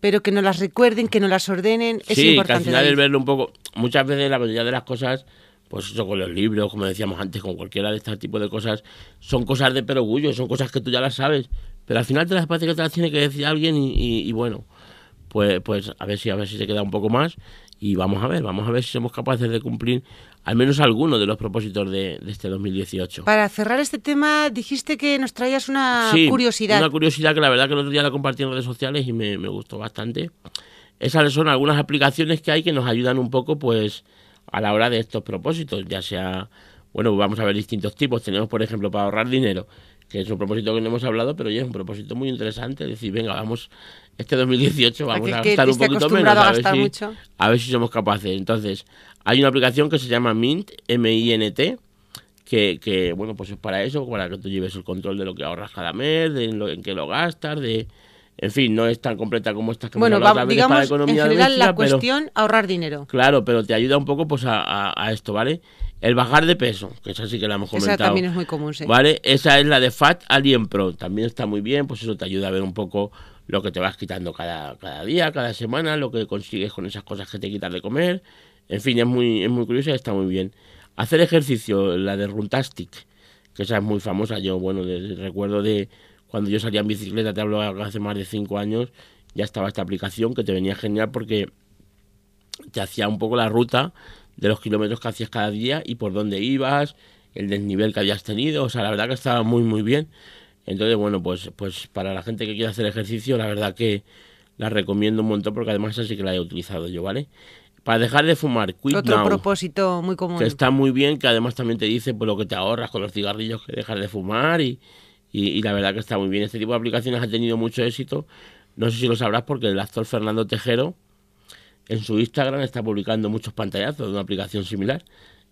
pero 0.00 0.20
que 0.20 0.32
no 0.32 0.42
las 0.42 0.58
recuerden, 0.58 1.06
que 1.06 1.20
no 1.20 1.28
las 1.28 1.48
ordenen, 1.48 2.02
es 2.08 2.16
sí, 2.16 2.30
importante. 2.30 2.64
que 2.64 2.70
al 2.70 2.74
final 2.74 2.86
el 2.86 2.96
verlo 2.96 3.18
un 3.18 3.24
poco... 3.24 3.52
Muchas 3.76 4.04
veces 4.04 4.28
la 4.28 4.40
mayoría 4.40 4.64
de 4.64 4.72
las 4.72 4.82
cosas 4.82 5.24
pues 5.68 5.90
eso 5.90 6.06
con 6.06 6.18
los 6.18 6.30
libros, 6.30 6.70
como 6.70 6.86
decíamos 6.86 7.20
antes, 7.20 7.42
con 7.42 7.56
cualquiera 7.56 7.90
de 7.90 7.96
este 7.96 8.16
tipo 8.16 8.38
de 8.38 8.48
cosas, 8.48 8.84
son 9.18 9.44
cosas 9.44 9.74
de 9.74 9.82
perogullo, 9.82 10.32
son 10.32 10.46
cosas 10.46 10.70
que 10.70 10.80
tú 10.80 10.90
ya 10.90 11.00
las 11.00 11.16
sabes, 11.16 11.50
pero 11.86 12.00
al 12.00 12.04
final 12.04 12.26
te 12.26 12.34
las 12.34 12.46
parece 12.46 12.66
que 12.66 12.74
te 12.74 12.82
las 12.82 12.92
tiene 12.92 13.10
que 13.10 13.20
decir 13.20 13.46
alguien 13.46 13.76
y, 13.76 14.30
bueno, 14.32 14.64
pues, 15.28 15.60
pues 15.62 15.92
a 15.98 16.06
ver 16.06 16.18
si 16.18 16.30
a 16.30 16.36
ver 16.36 16.46
si 16.46 16.58
se 16.58 16.66
queda 16.66 16.82
un 16.82 16.90
poco 16.90 17.08
más 17.08 17.36
y 17.78 17.94
vamos 17.94 18.22
a 18.22 18.26
ver, 18.26 18.42
vamos 18.42 18.66
a 18.68 18.70
ver 18.70 18.82
si 18.82 18.90
somos 18.90 19.12
capaces 19.12 19.50
de 19.50 19.60
cumplir 19.60 20.02
al 20.44 20.56
menos 20.56 20.80
alguno 20.80 21.18
de 21.18 21.26
los 21.26 21.36
propósitos 21.36 21.90
de, 21.90 22.20
este 22.26 22.48
2018. 22.48 23.24
Para 23.24 23.48
cerrar 23.48 23.80
este 23.80 23.98
tema, 23.98 24.48
dijiste 24.50 24.96
que 24.96 25.18
nos 25.18 25.32
traías 25.32 25.68
una 25.68 26.12
curiosidad. 26.28 26.78
Una 26.78 26.90
curiosidad 26.90 27.34
que 27.34 27.40
la 27.40 27.50
verdad 27.50 27.66
que 27.66 27.72
el 27.72 27.80
otro 27.80 27.90
día 27.90 28.02
la 28.02 28.10
compartí 28.10 28.44
en 28.44 28.50
redes 28.50 28.64
sociales 28.64 29.06
y 29.08 29.12
me, 29.12 29.38
me 29.38 29.48
gustó 29.48 29.78
bastante. 29.78 30.30
Esas 30.98 31.32
son 31.32 31.48
algunas 31.48 31.78
aplicaciones 31.78 32.40
que 32.40 32.52
hay 32.52 32.62
que 32.62 32.72
nos 32.72 32.86
ayudan 32.86 33.18
un 33.18 33.28
poco, 33.28 33.58
pues, 33.58 34.04
a 34.50 34.60
la 34.60 34.72
hora 34.72 34.88
de 34.88 34.98
estos 34.98 35.22
propósitos, 35.22 35.84
ya 35.86 36.00
sea, 36.00 36.48
bueno, 36.92 37.14
vamos 37.16 37.38
a 37.40 37.44
ver 37.44 37.54
distintos 37.54 37.94
tipos. 37.94 38.22
Tenemos, 38.22 38.48
por 38.48 38.62
ejemplo, 38.62 38.90
para 38.90 39.04
ahorrar 39.04 39.28
dinero, 39.28 39.66
que 40.08 40.20
es 40.20 40.30
un 40.30 40.38
propósito 40.38 40.74
que 40.74 40.80
no 40.80 40.88
hemos 40.88 41.04
hablado, 41.04 41.36
pero 41.36 41.50
ya 41.50 41.60
es 41.60 41.66
un 41.66 41.72
propósito 41.72 42.14
muy 42.14 42.28
interesante. 42.28 42.84
Es 42.84 42.90
decir, 42.90 43.12
venga, 43.12 43.34
vamos, 43.34 43.70
este 44.18 44.36
2018 44.36 45.06
vamos 45.06 45.32
a, 45.32 45.42
gastar 45.42 45.68
un 45.68 45.78
poquito 45.78 46.08
menos, 46.08 46.36
a, 46.36 46.52
ver 46.52 46.90
si, 46.92 47.04
a 47.38 47.50
ver 47.50 47.58
si 47.58 47.70
somos 47.70 47.90
capaces. 47.90 48.36
Entonces, 48.36 48.86
hay 49.24 49.40
una 49.40 49.48
aplicación 49.48 49.90
que 49.90 49.98
se 49.98 50.06
llama 50.06 50.34
Mint, 50.34 50.70
M-I-N-T, 50.86 51.78
que, 52.44 52.78
que, 52.80 53.12
bueno, 53.12 53.34
pues 53.34 53.50
es 53.50 53.56
para 53.56 53.82
eso, 53.82 54.08
para 54.08 54.28
que 54.28 54.38
tú 54.38 54.48
lleves 54.48 54.76
el 54.76 54.84
control 54.84 55.18
de 55.18 55.24
lo 55.24 55.34
que 55.34 55.42
ahorras 55.42 55.72
cada 55.72 55.92
mes, 55.92 56.32
de 56.32 56.44
en, 56.44 56.58
lo, 56.58 56.68
en 56.68 56.82
qué 56.82 56.94
lo 56.94 57.08
gastas, 57.08 57.60
de 57.60 57.88
en 58.38 58.50
fin, 58.50 58.74
no 58.74 58.86
es 58.86 59.00
tan 59.00 59.16
completa 59.16 59.54
como 59.54 59.72
esta 59.72 59.88
que 59.88 59.98
bueno, 59.98 60.16
hemos 60.16 60.48
digamos, 60.48 60.74
para 60.74 60.84
economía 60.84 61.22
en 61.22 61.30
general 61.30 61.58
la 61.58 61.74
cuestión 61.74 62.30
ahorrar 62.34 62.66
dinero. 62.66 63.06
Claro, 63.06 63.44
pero 63.44 63.64
te 63.64 63.72
ayuda 63.72 63.96
un 63.96 64.04
poco 64.04 64.28
pues 64.28 64.42
a, 64.46 65.08
esto, 65.10 65.32
¿vale? 65.32 65.62
El 66.02 66.14
bajar 66.14 66.44
de 66.44 66.54
peso, 66.54 66.92
que 67.02 67.12
esa 67.12 67.26
sí 67.26 67.40
que 67.40 67.48
la 67.48 67.54
hemos 67.54 67.70
comentado. 67.70 67.94
Esa 67.94 68.04
también 68.04 68.26
es 68.26 68.32
muy 68.32 68.44
común, 68.44 68.74
sí. 68.74 68.84
¿Vale? 68.84 69.20
Esa 69.24 69.58
es 69.58 69.64
la 69.64 69.80
de 69.80 69.90
Fat 69.90 70.22
Alien 70.28 70.66
Pro, 70.66 70.92
también 70.92 71.26
está 71.26 71.46
muy 71.46 71.62
bien, 71.62 71.86
pues 71.86 72.02
eso 72.02 72.16
te 72.16 72.26
ayuda 72.26 72.48
a 72.48 72.50
ver 72.50 72.60
un 72.60 72.74
poco 72.74 73.10
lo 73.46 73.62
que 73.62 73.70
te 73.70 73.80
vas 73.80 73.96
quitando 73.96 74.34
cada, 74.34 74.76
cada 74.76 75.02
día, 75.04 75.32
cada 75.32 75.54
semana, 75.54 75.96
lo 75.96 76.10
que 76.10 76.26
consigues 76.26 76.72
con 76.74 76.84
esas 76.84 77.04
cosas 77.04 77.30
que 77.30 77.38
te 77.38 77.48
quitas 77.48 77.72
de 77.72 77.80
comer. 77.80 78.22
En 78.68 78.82
fin, 78.82 78.98
es 78.98 79.06
muy, 79.06 79.44
es 79.44 79.50
muy 79.50 79.64
curiosa 79.64 79.92
y 79.92 79.94
está 79.94 80.12
muy 80.12 80.26
bien. 80.26 80.52
Hacer 80.96 81.20
ejercicio, 81.20 81.96
la 81.96 82.18
de 82.18 82.26
Runtastic, 82.26 82.90
que 83.54 83.62
esa 83.62 83.78
es 83.78 83.82
muy 83.82 84.00
famosa, 84.00 84.38
yo, 84.38 84.58
bueno, 84.58 84.82
recuerdo 85.16 85.62
de 85.62 85.88
cuando 86.28 86.50
yo 86.50 86.60
salía 86.60 86.80
en 86.80 86.88
bicicleta, 86.88 87.32
te 87.32 87.40
hablo 87.40 87.60
hace 87.82 88.00
más 88.00 88.16
de 88.16 88.24
cinco 88.24 88.58
años, 88.58 88.92
ya 89.34 89.44
estaba 89.44 89.68
esta 89.68 89.82
aplicación 89.82 90.34
que 90.34 90.44
te 90.44 90.52
venía 90.52 90.74
genial 90.74 91.10
porque 91.10 91.48
te 92.72 92.80
hacía 92.80 93.08
un 93.08 93.18
poco 93.18 93.36
la 93.36 93.48
ruta 93.48 93.92
de 94.36 94.48
los 94.48 94.60
kilómetros 94.60 95.00
que 95.00 95.08
hacías 95.08 95.30
cada 95.30 95.50
día 95.50 95.82
y 95.84 95.96
por 95.96 96.12
dónde 96.12 96.40
ibas, 96.40 96.96
el 97.34 97.48
desnivel 97.48 97.92
que 97.92 98.00
habías 98.00 98.22
tenido, 98.22 98.64
o 98.64 98.68
sea, 98.68 98.82
la 98.82 98.90
verdad 98.90 99.08
que 99.08 99.14
estaba 99.14 99.42
muy 99.42 99.62
muy 99.62 99.82
bien. 99.82 100.08
Entonces, 100.64 100.96
bueno, 100.96 101.22
pues 101.22 101.50
pues 101.54 101.86
para 101.86 102.12
la 102.12 102.22
gente 102.22 102.46
que 102.46 102.54
quiere 102.54 102.68
hacer 102.68 102.86
ejercicio, 102.86 103.36
la 103.36 103.46
verdad 103.46 103.74
que 103.74 104.02
la 104.56 104.70
recomiendo 104.70 105.22
un 105.22 105.28
montón 105.28 105.54
porque 105.54 105.70
además 105.70 105.98
así 105.98 106.16
que 106.16 106.22
la 106.22 106.34
he 106.34 106.40
utilizado 106.40 106.88
yo, 106.88 107.02
¿vale? 107.02 107.28
Para 107.84 108.00
dejar 108.00 108.24
de 108.26 108.34
fumar, 108.34 108.74
quit 108.74 108.96
Otro 108.96 109.22
propósito 109.22 110.02
muy 110.02 110.16
común. 110.16 110.38
Que 110.38 110.46
está 110.46 110.70
muy 110.70 110.90
bien, 110.90 111.18
que 111.18 111.28
además 111.28 111.54
también 111.54 111.78
te 111.78 111.84
dice 111.84 112.14
pues 112.14 112.26
lo 112.26 112.36
que 112.36 112.46
te 112.46 112.56
ahorras 112.56 112.90
con 112.90 113.00
los 113.00 113.12
cigarrillos 113.12 113.62
que 113.64 113.72
dejas 113.76 114.00
de 114.00 114.08
fumar 114.08 114.60
y, 114.60 114.80
y, 115.38 115.60
la 115.60 115.74
verdad 115.74 115.92
que 115.92 116.00
está 116.00 116.16
muy 116.16 116.28
bien. 116.28 116.44
Este 116.44 116.58
tipo 116.58 116.72
de 116.72 116.78
aplicaciones 116.78 117.22
ha 117.22 117.28
tenido 117.28 117.58
mucho 117.58 117.84
éxito. 117.84 118.26
No 118.74 118.90
sé 118.90 118.96
si 118.98 119.06
lo 119.06 119.16
sabrás 119.16 119.42
porque 119.42 119.66
el 119.66 119.78
actor 119.78 120.06
Fernando 120.06 120.46
Tejero 120.46 120.94
en 121.88 122.00
su 122.00 122.18
Instagram 122.18 122.62
está 122.62 122.82
publicando 122.82 123.28
muchos 123.28 123.52
pantallazos 123.52 124.06
de 124.06 124.12
una 124.12 124.22
aplicación 124.22 124.64
similar. 124.64 125.04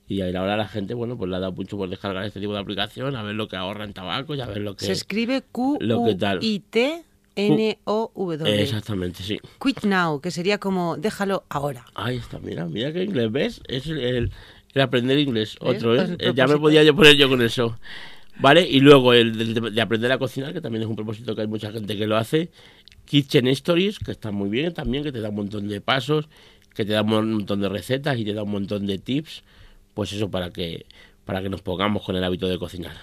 Y 0.08 0.22
ahora 0.22 0.56
la 0.56 0.68
gente, 0.68 0.94
bueno, 0.94 1.18
pues 1.18 1.28
le 1.30 1.36
ha 1.36 1.40
dado 1.40 1.52
mucho 1.52 1.76
por 1.76 1.90
descargar 1.90 2.24
este 2.24 2.40
tipo 2.40 2.54
de 2.54 2.60
aplicación, 2.60 3.14
a 3.14 3.22
ver 3.22 3.34
lo 3.34 3.46
que 3.46 3.56
ahorra 3.56 3.84
en 3.84 3.92
tabaco 3.92 4.34
y 4.34 4.40
a 4.40 4.46
ver 4.46 4.58
lo 4.58 4.74
que... 4.74 4.86
Se 4.86 4.92
escribe 4.92 5.42
Q-U-I-T... 5.52 7.04
N-O-W. 7.36 8.62
Exactamente, 8.62 9.24
sí. 9.24 9.40
Quit 9.60 9.82
now, 9.82 10.20
que 10.20 10.30
sería 10.30 10.58
como 10.58 10.96
déjalo 10.96 11.42
ahora. 11.48 11.84
Ahí 11.96 12.18
está, 12.18 12.38
mira, 12.38 12.64
mira 12.66 12.92
que 12.92 13.02
inglés, 13.02 13.32
¿ves? 13.32 13.60
Es 13.66 13.88
el, 13.88 14.30
aprender 14.80 15.18
inglés, 15.18 15.56
otro, 15.60 16.00
¿eh? 16.00 16.16
Pues 16.16 16.34
ya 16.36 16.46
me 16.46 16.58
podía 16.58 16.84
yo 16.84 16.94
poner 16.94 17.16
yo 17.16 17.28
con 17.28 17.42
eso. 17.42 17.76
¿Vale? 18.38 18.68
Y 18.68 18.80
luego 18.80 19.12
el 19.12 19.54
de, 19.74 19.80
aprender 19.80 20.10
a 20.12 20.18
cocinar, 20.18 20.52
que 20.52 20.60
también 20.60 20.82
es 20.82 20.88
un 20.88 20.96
propósito 20.96 21.34
que 21.34 21.42
hay 21.42 21.46
mucha 21.46 21.70
gente 21.70 21.96
que 21.96 22.06
lo 22.06 22.16
hace. 22.16 22.50
Kitchen 23.04 23.46
Stories, 23.48 23.98
que 23.98 24.10
está 24.10 24.32
muy 24.32 24.48
bien 24.48 24.72
también, 24.74 25.04
que 25.04 25.12
te 25.12 25.20
da 25.20 25.28
un 25.28 25.36
montón 25.36 25.68
de 25.68 25.80
pasos, 25.80 26.28
que 26.74 26.84
te 26.84 26.92
da 26.92 27.02
un 27.02 27.32
montón 27.32 27.60
de 27.60 27.68
recetas 27.68 28.18
y 28.18 28.24
te 28.24 28.34
da 28.34 28.42
un 28.42 28.50
montón 28.50 28.86
de 28.86 28.98
tips. 28.98 29.42
Pues 29.94 30.12
eso 30.12 30.30
para 30.30 30.50
que, 30.50 30.86
para 31.24 31.42
que 31.42 31.48
nos 31.48 31.62
pongamos 31.62 32.02
con 32.02 32.16
el 32.16 32.24
hábito 32.24 32.48
de 32.48 32.58
cocinar. 32.58 32.96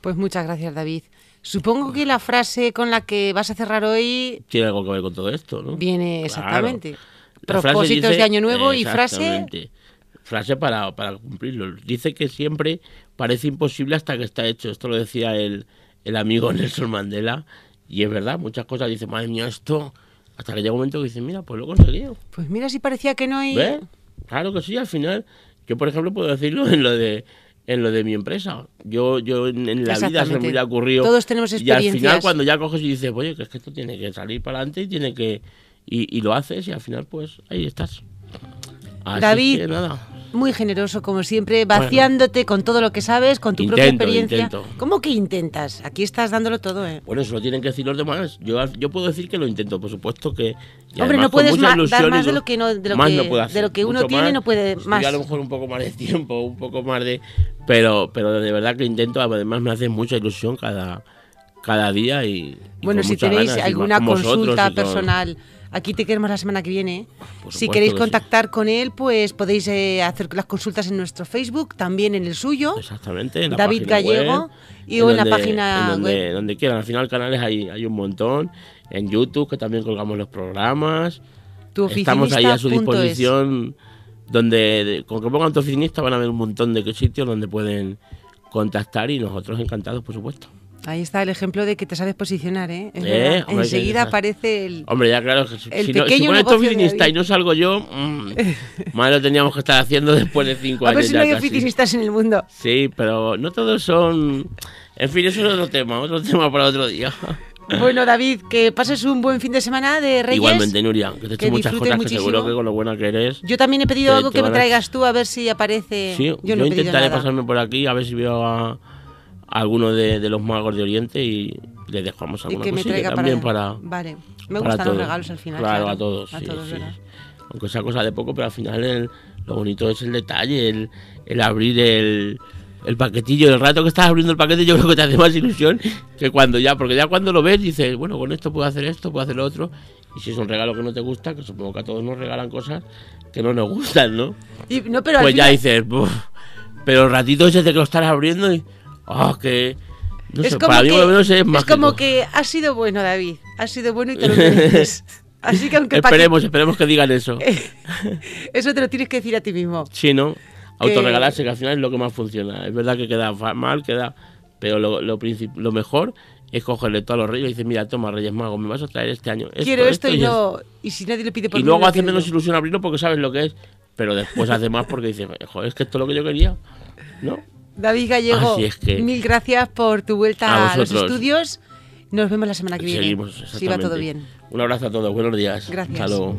Pues 0.00 0.16
muchas 0.16 0.44
gracias, 0.44 0.74
David. 0.74 1.02
Supongo 1.42 1.92
que 1.92 2.06
la 2.06 2.20
frase 2.20 2.72
con 2.72 2.90
la 2.90 3.00
que 3.00 3.32
vas 3.32 3.50
a 3.50 3.54
cerrar 3.54 3.84
hoy... 3.84 4.44
Tiene 4.48 4.68
algo 4.68 4.84
que 4.84 4.90
ver 4.90 5.02
con 5.02 5.14
todo 5.14 5.28
esto, 5.30 5.62
¿no? 5.62 5.76
Viene 5.76 6.24
exactamente. 6.24 6.96
Propósitos 7.44 8.10
de 8.10 8.22
Año 8.22 8.40
Nuevo 8.40 8.72
y 8.72 8.84
frase 8.84 9.46
frase 10.22 10.56
para, 10.56 10.94
para 10.94 11.16
cumplirlo. 11.16 11.72
Dice 11.84 12.14
que 12.14 12.28
siempre 12.28 12.80
parece 13.16 13.48
imposible 13.48 13.96
hasta 13.96 14.16
que 14.16 14.24
está 14.24 14.46
hecho. 14.46 14.70
Esto 14.70 14.88
lo 14.88 14.96
decía 14.96 15.36
el, 15.36 15.66
el 16.04 16.16
amigo 16.16 16.52
Nelson 16.52 16.90
Mandela. 16.90 17.44
Y 17.88 18.02
es 18.02 18.10
verdad, 18.10 18.38
muchas 18.38 18.64
cosas 18.64 18.88
dice, 18.88 19.06
madre 19.06 19.28
mía, 19.28 19.46
esto. 19.46 19.92
Hasta 20.36 20.54
que 20.54 20.62
llega 20.62 20.72
un 20.72 20.78
momento 20.78 20.98
que 20.98 21.04
dice, 21.04 21.20
mira, 21.20 21.42
pues 21.42 21.58
lo 21.58 21.64
he 21.64 21.76
conseguido. 21.76 22.16
Pues 22.30 22.48
mira, 22.48 22.68
si 22.68 22.78
parecía 22.78 23.14
que 23.14 23.26
no 23.28 23.38
hay. 23.38 23.80
Claro 24.26 24.52
que 24.52 24.62
sí, 24.62 24.76
al 24.76 24.86
final. 24.86 25.26
Yo, 25.66 25.76
por 25.76 25.88
ejemplo, 25.88 26.12
puedo 26.12 26.28
decirlo 26.28 26.66
en 26.68 26.82
lo 26.82 26.90
de 26.90 27.24
en 27.66 27.82
lo 27.82 27.90
de 27.90 28.02
mi 28.02 28.14
empresa. 28.14 28.66
Yo, 28.84 29.18
yo 29.18 29.46
en, 29.48 29.84
la 29.84 29.98
vida 29.98 30.24
se 30.24 30.32
me 30.32 30.40
hubiera 30.40 30.64
ocurrido. 30.64 31.04
Todos 31.04 31.26
tenemos 31.26 31.52
experiencias. 31.52 31.94
Y 31.94 31.96
al 31.96 32.00
final, 32.00 32.20
cuando 32.20 32.42
ya 32.42 32.58
coges 32.58 32.80
y 32.80 32.88
dices, 32.88 33.12
oye, 33.14 33.36
que 33.36 33.44
es 33.44 33.48
que 33.48 33.58
esto 33.58 33.72
tiene 33.72 33.98
que 33.98 34.12
salir 34.12 34.42
para 34.42 34.58
adelante 34.58 34.82
y 34.82 34.88
tiene 34.88 35.14
que. 35.14 35.42
Y, 35.84 36.16
y 36.16 36.20
lo 36.20 36.32
haces, 36.32 36.66
y 36.68 36.72
al 36.72 36.80
final, 36.80 37.06
pues 37.06 37.40
ahí 37.50 37.66
estás. 37.66 38.02
David, 39.04 39.68
muy 40.32 40.52
generoso 40.52 41.02
como 41.02 41.22
siempre, 41.22 41.64
vaciándote 41.64 42.44
con 42.44 42.62
todo 42.62 42.80
lo 42.80 42.92
que 42.92 43.00
sabes, 43.00 43.40
con 43.40 43.56
tu 43.56 43.66
propia 43.66 43.86
experiencia. 43.86 44.50
¿Cómo 44.78 45.00
que 45.00 45.10
intentas? 45.10 45.82
Aquí 45.84 46.02
estás 46.02 46.30
dándolo 46.30 46.60
todo, 46.60 46.86
¿eh? 46.86 47.02
Bueno, 47.04 47.22
eso 47.22 47.34
lo 47.34 47.40
tienen 47.40 47.60
que 47.60 47.68
decir 47.68 47.86
los 47.86 47.96
demás. 47.96 48.38
Yo, 48.40 48.64
yo 48.78 48.90
puedo 48.90 49.06
decir 49.06 49.28
que 49.28 49.38
lo 49.38 49.46
intento, 49.46 49.80
por 49.80 49.90
supuesto 49.90 50.34
que... 50.34 50.54
Hombre, 51.00 51.18
no 51.18 51.30
puedes 51.30 51.58
dar 51.58 51.76
más 52.10 52.26
de 52.26 52.32
lo 52.32 52.44
que, 52.44 52.56
no, 52.56 52.74
de 52.74 52.88
lo 52.88 52.96
que, 52.96 53.52
de 53.52 53.62
lo 53.62 53.72
que 53.72 53.84
uno 53.84 54.06
tiene, 54.06 54.32
no 54.32 54.42
puede 54.42 54.76
más. 54.76 55.04
a 55.04 55.10
lo 55.12 55.20
mejor 55.20 55.40
un 55.40 55.48
poco 55.48 55.66
más 55.66 55.80
de 55.80 55.90
tiempo, 55.92 56.40
un 56.40 56.56
poco 56.56 56.82
más 56.82 57.04
de... 57.04 57.20
Pero, 57.66 58.10
pero 58.12 58.40
de 58.40 58.52
verdad 58.52 58.76
que 58.76 58.84
intento, 58.84 59.20
además 59.20 59.62
me 59.62 59.70
hace 59.70 59.88
mucha 59.88 60.16
ilusión 60.16 60.56
cada, 60.56 61.04
cada 61.62 61.92
día 61.92 62.24
y... 62.24 62.58
bueno, 62.82 63.02
si 63.02 63.16
tenéis 63.16 63.52
alguna 63.56 64.04
consulta 64.04 64.70
personal 64.70 65.36
Aquí 65.72 65.94
te 65.94 66.04
queremos 66.04 66.28
la 66.28 66.36
semana 66.36 66.62
que 66.62 66.68
viene. 66.68 67.06
Si 67.48 67.68
queréis 67.68 67.94
contactar 67.94 68.50
con 68.50 68.68
él, 68.68 68.90
pues 68.90 69.32
podéis 69.32 69.66
eh, 69.68 70.02
hacer 70.02 70.32
las 70.34 70.44
consultas 70.44 70.86
en 70.88 70.98
nuestro 70.98 71.24
Facebook, 71.24 71.74
también 71.76 72.14
en 72.14 72.26
el 72.26 72.34
suyo. 72.34 72.74
Exactamente. 72.78 73.42
En 73.42 73.56
David 73.56 73.84
Gallego 73.86 74.50
y 74.86 75.00
o 75.00 75.10
en 75.10 75.16
la 75.16 75.24
página 75.24 75.88
donde, 75.92 76.10
web. 76.10 76.32
Donde 76.34 76.56
quieran. 76.56 76.76
Al 76.76 76.84
final 76.84 77.08
canales 77.08 77.40
hay, 77.40 77.70
hay 77.70 77.86
un 77.86 77.94
montón. 77.94 78.50
En 78.90 79.08
YouTube, 79.08 79.48
que 79.48 79.56
también 79.56 79.82
colgamos 79.82 80.18
los 80.18 80.28
programas. 80.28 81.22
Tu 81.72 81.86
Estamos 81.86 82.32
ahí 82.34 82.44
a 82.44 82.58
su 82.58 82.68
disposición. 82.68 83.74
Donde 84.30 85.04
con 85.06 85.22
que 85.22 85.30
pongan 85.30 85.52
tu 85.52 85.60
oficinista 85.60 86.02
van 86.02 86.12
a 86.12 86.18
ver 86.18 86.28
un 86.28 86.36
montón 86.36 86.74
de 86.74 86.94
sitios 86.94 87.26
donde 87.26 87.48
pueden 87.48 87.98
contactar 88.50 89.10
y 89.10 89.18
nosotros 89.18 89.58
encantados, 89.58 90.04
por 90.04 90.14
supuesto. 90.14 90.48
Ahí 90.84 91.00
está 91.00 91.22
el 91.22 91.28
ejemplo 91.28 91.64
de 91.64 91.76
que 91.76 91.86
te 91.86 91.94
sabes 91.94 92.14
posicionar, 92.14 92.70
¿eh? 92.70 92.90
¿Eh? 92.94 93.44
Enseguida 93.48 94.02
aparece 94.02 94.66
el. 94.66 94.84
Hombre, 94.88 95.10
ya 95.10 95.22
claro, 95.22 95.46
si, 95.46 95.70
no, 95.92 96.06
si 96.08 96.26
pones 96.26 96.44
oficinista 96.44 97.08
y 97.08 97.12
no 97.12 97.22
salgo 97.22 97.52
yo, 97.52 97.80
mmm, 97.92 98.32
más 98.92 99.10
lo 99.12 99.22
teníamos 99.22 99.52
que 99.52 99.60
estar 99.60 99.80
haciendo 99.80 100.14
después 100.14 100.46
de 100.46 100.56
cinco 100.56 100.86
años. 100.86 100.96
A 100.96 100.98
ver 100.98 101.04
si 101.04 101.12
no 101.14 101.20
hay 101.20 101.32
oficinistas 101.32 101.94
en 101.94 102.00
el 102.00 102.10
mundo. 102.10 102.44
Sí, 102.48 102.90
pero 102.96 103.36
no 103.36 103.52
todos 103.52 103.82
son. 103.82 104.48
En 104.96 105.08
fin, 105.08 105.26
eso 105.26 105.46
es 105.46 105.52
otro 105.52 105.68
tema, 105.68 106.00
otro 106.00 106.20
tema 106.20 106.50
para 106.50 106.64
otro 106.64 106.88
día. 106.88 107.12
Bueno, 107.78 108.04
David, 108.04 108.42
que 108.50 108.72
pases 108.72 109.04
un 109.04 109.22
buen 109.22 109.40
fin 109.40 109.52
de 109.52 109.60
semana 109.60 110.00
de 110.00 110.22
Reyes. 110.22 110.36
Igualmente, 110.36 110.82
Nuria, 110.82 111.12
que 111.20 111.28
te 111.28 111.34
eches 111.34 111.50
muchas 111.50 111.72
cosas, 111.74 111.98
que 112.00 112.08
seguro 112.08 112.44
que 112.44 112.52
con 112.52 112.64
lo 112.64 112.72
buena 112.72 112.96
que 112.96 113.06
eres. 113.06 113.40
Yo 113.42 113.56
también 113.56 113.82
he 113.82 113.86
pedido 113.86 114.16
algo 114.16 114.32
que 114.32 114.42
me 114.42 114.50
traigas 114.50 114.90
tú, 114.90 115.04
a 115.04 115.12
ver 115.12 115.26
si 115.26 115.48
aparece. 115.48 116.14
Sí, 116.16 116.24
yo, 116.24 116.38
yo 116.42 116.66
intentaré 116.66 117.08
pasarme 117.08 117.44
por 117.44 117.56
aquí, 117.58 117.86
a 117.86 117.92
ver 117.92 118.04
si 118.04 118.14
veo 118.14 118.44
a 118.44 118.78
alguno 119.52 119.92
de, 119.92 120.18
de, 120.18 120.28
los 120.30 120.42
magos 120.42 120.74
de 120.74 120.82
Oriente 120.82 121.22
y 121.22 121.54
le 121.88 122.02
dejamos 122.02 122.44
alguna 122.44 122.66
y 122.66 122.72
que 122.72 123.02
también 123.02 123.40
para, 123.40 123.76
Vale, 123.80 124.16
me 124.48 124.58
gustan 124.58 124.88
los 124.88 124.96
regalos 124.96 125.30
al 125.30 125.38
final. 125.38 125.60
Claro, 125.60 125.88
a 125.88 125.96
todos. 125.96 126.32
A 126.32 126.40
todos 126.40 126.72
Aunque 127.50 127.68
sea 127.68 127.82
cosa 127.82 128.02
de 128.02 128.12
poco, 128.12 128.34
pero 128.34 128.46
al 128.46 128.52
final 128.52 129.10
lo 129.46 129.54
bonito 129.54 129.90
es 129.90 130.00
el 130.02 130.12
detalle, 130.12 130.68
el, 130.68 130.90
el 131.26 131.40
abrir 131.40 131.78
el, 131.78 132.38
el 132.86 132.96
paquetillo. 132.96 133.52
El 133.52 133.60
rato 133.60 133.82
que 133.82 133.88
estás 133.88 134.06
abriendo 134.06 134.32
el 134.32 134.38
paquete 134.38 134.64
yo 134.64 134.76
creo 134.76 134.88
que 134.88 134.96
te 134.96 135.02
hace 135.02 135.18
más 135.18 135.34
ilusión 135.34 135.80
que 136.18 136.30
cuando 136.30 136.58
ya, 136.58 136.76
porque 136.76 136.94
ya 136.94 137.06
cuando 137.06 137.32
lo 137.32 137.42
ves 137.42 137.60
dices, 137.60 137.94
bueno, 137.96 138.18
con 138.18 138.32
esto 138.32 138.52
puedo 138.52 138.66
hacer 138.66 138.84
esto, 138.84 139.12
puedo 139.12 139.24
hacer 139.24 139.36
lo 139.36 139.44
otro. 139.44 139.70
Y 140.16 140.20
si 140.20 140.30
es 140.30 140.38
un 140.38 140.48
regalo 140.48 140.74
que 140.74 140.82
no 140.82 140.92
te 140.92 141.00
gusta, 141.00 141.34
que 141.34 141.42
supongo 141.42 141.72
que 141.74 141.80
a 141.80 141.84
todos 141.84 142.02
nos 142.02 142.18
regalan 142.18 142.50
cosas 142.50 142.82
que 143.32 143.42
no 143.42 143.54
nos 143.54 143.70
gustan, 143.70 144.16
¿no? 144.16 144.34
no 144.88 145.02
pero 145.02 145.20
pues 145.20 145.34
ya 145.34 145.48
dices, 145.48 145.84
pero 146.84 147.04
el 147.04 147.10
ratito 147.10 147.46
ese 147.46 147.62
de 147.62 147.70
que 147.72 147.76
lo 147.76 147.82
estás 147.82 148.04
abriendo 148.04 148.52
y. 148.52 148.62
¡Oh, 149.06 149.38
que! 149.38 149.76
No 150.32 150.42
es 150.42 150.50
sé, 150.50 150.58
para 150.58 150.82
mí 150.82 150.88
lo 150.88 151.06
menos 151.06 151.28
es 151.28 151.44
Es 151.46 151.64
como 151.64 151.94
que 151.94 152.24
ha 152.32 152.44
sido 152.44 152.74
bueno, 152.74 153.02
David. 153.02 153.36
Ha 153.58 153.66
sido 153.66 153.92
bueno 153.92 154.12
y 154.12 154.16
te 154.16 154.28
lo 154.28 154.34
mereces. 154.34 155.04
Así 155.42 155.68
que 155.68 155.76
aunque 155.76 155.96
esperemos, 155.96 156.42
esperemos 156.42 156.76
que 156.76 156.86
digan 156.86 157.10
eso. 157.10 157.38
eso 158.52 158.74
te 158.74 158.80
lo 158.80 158.88
tienes 158.88 159.08
que 159.08 159.16
decir 159.16 159.36
a 159.36 159.40
ti 159.40 159.52
mismo. 159.52 159.84
Sí, 159.90 160.14
¿no? 160.14 160.34
Autorregalarse, 160.78 161.42
que 161.42 161.50
al 161.50 161.56
final 161.56 161.74
es 161.74 161.78
lo 161.80 161.90
que 161.90 161.98
más 161.98 162.12
funciona. 162.12 162.66
Es 162.66 162.72
verdad 162.72 162.96
que 162.96 163.08
queda 163.08 163.32
mal, 163.32 163.82
queda. 163.82 164.14
Pero 164.58 164.78
lo, 164.78 165.02
lo, 165.02 165.18
lo 165.56 165.72
mejor 165.72 166.14
es 166.52 166.62
cogerle 166.64 167.02
todos 167.02 167.18
los 167.18 167.30
reyes 167.30 167.46
y 167.46 167.52
decir, 167.52 167.66
mira, 167.66 167.88
toma, 167.88 168.10
Reyes 168.10 168.32
Magos, 168.32 168.60
me 168.60 168.68
vas 168.68 168.82
a 168.82 168.86
traer 168.86 169.08
este 169.08 169.30
año. 169.30 169.48
Quiero 169.64 169.86
esto, 169.86 170.08
y, 170.08 170.18
no. 170.18 170.60
Y 170.82 170.90
si 170.90 171.06
nadie 171.06 171.24
le 171.24 171.32
pide 171.32 171.48
por 171.48 171.58
Y 171.58 171.62
luego 171.62 171.84
hace 171.86 172.02
menos 172.02 172.28
ilusión 172.28 172.54
abrirlo 172.54 172.80
porque 172.80 172.98
sabes 172.98 173.18
lo 173.18 173.32
que 173.32 173.46
es. 173.46 173.56
Pero 173.96 174.14
después 174.14 174.48
hace 174.50 174.68
más 174.68 174.86
porque 174.86 175.08
dice, 175.08 175.26
joder, 175.46 175.68
es 175.68 175.74
que 175.74 175.82
esto 175.82 175.98
es 175.98 176.00
lo 176.00 176.06
que 176.06 176.14
yo 176.14 176.22
quería. 176.22 176.56
¿No? 177.20 177.38
David 177.76 178.10
Gallego, 178.10 178.58
mil 179.00 179.22
gracias 179.22 179.68
por 179.68 180.02
tu 180.02 180.16
vuelta 180.16 180.72
a, 180.72 180.76
los 180.76 180.90
estudios. 180.90 181.60
Nos 182.10 182.28
vemos 182.28 182.46
la 182.46 182.54
semana 182.54 182.78
que 182.78 182.84
viene. 182.84 183.00
Seguimos, 183.00 183.44
Si 183.54 183.66
va 183.66 183.78
todo 183.78 183.96
bien. 183.96 184.26
Un 184.50 184.60
abrazo 184.60 184.88
a 184.88 184.90
todos, 184.90 185.12
buenos 185.12 185.34
días. 185.36 185.70
Gracias. 185.70 186.00
Hasta 186.00 186.32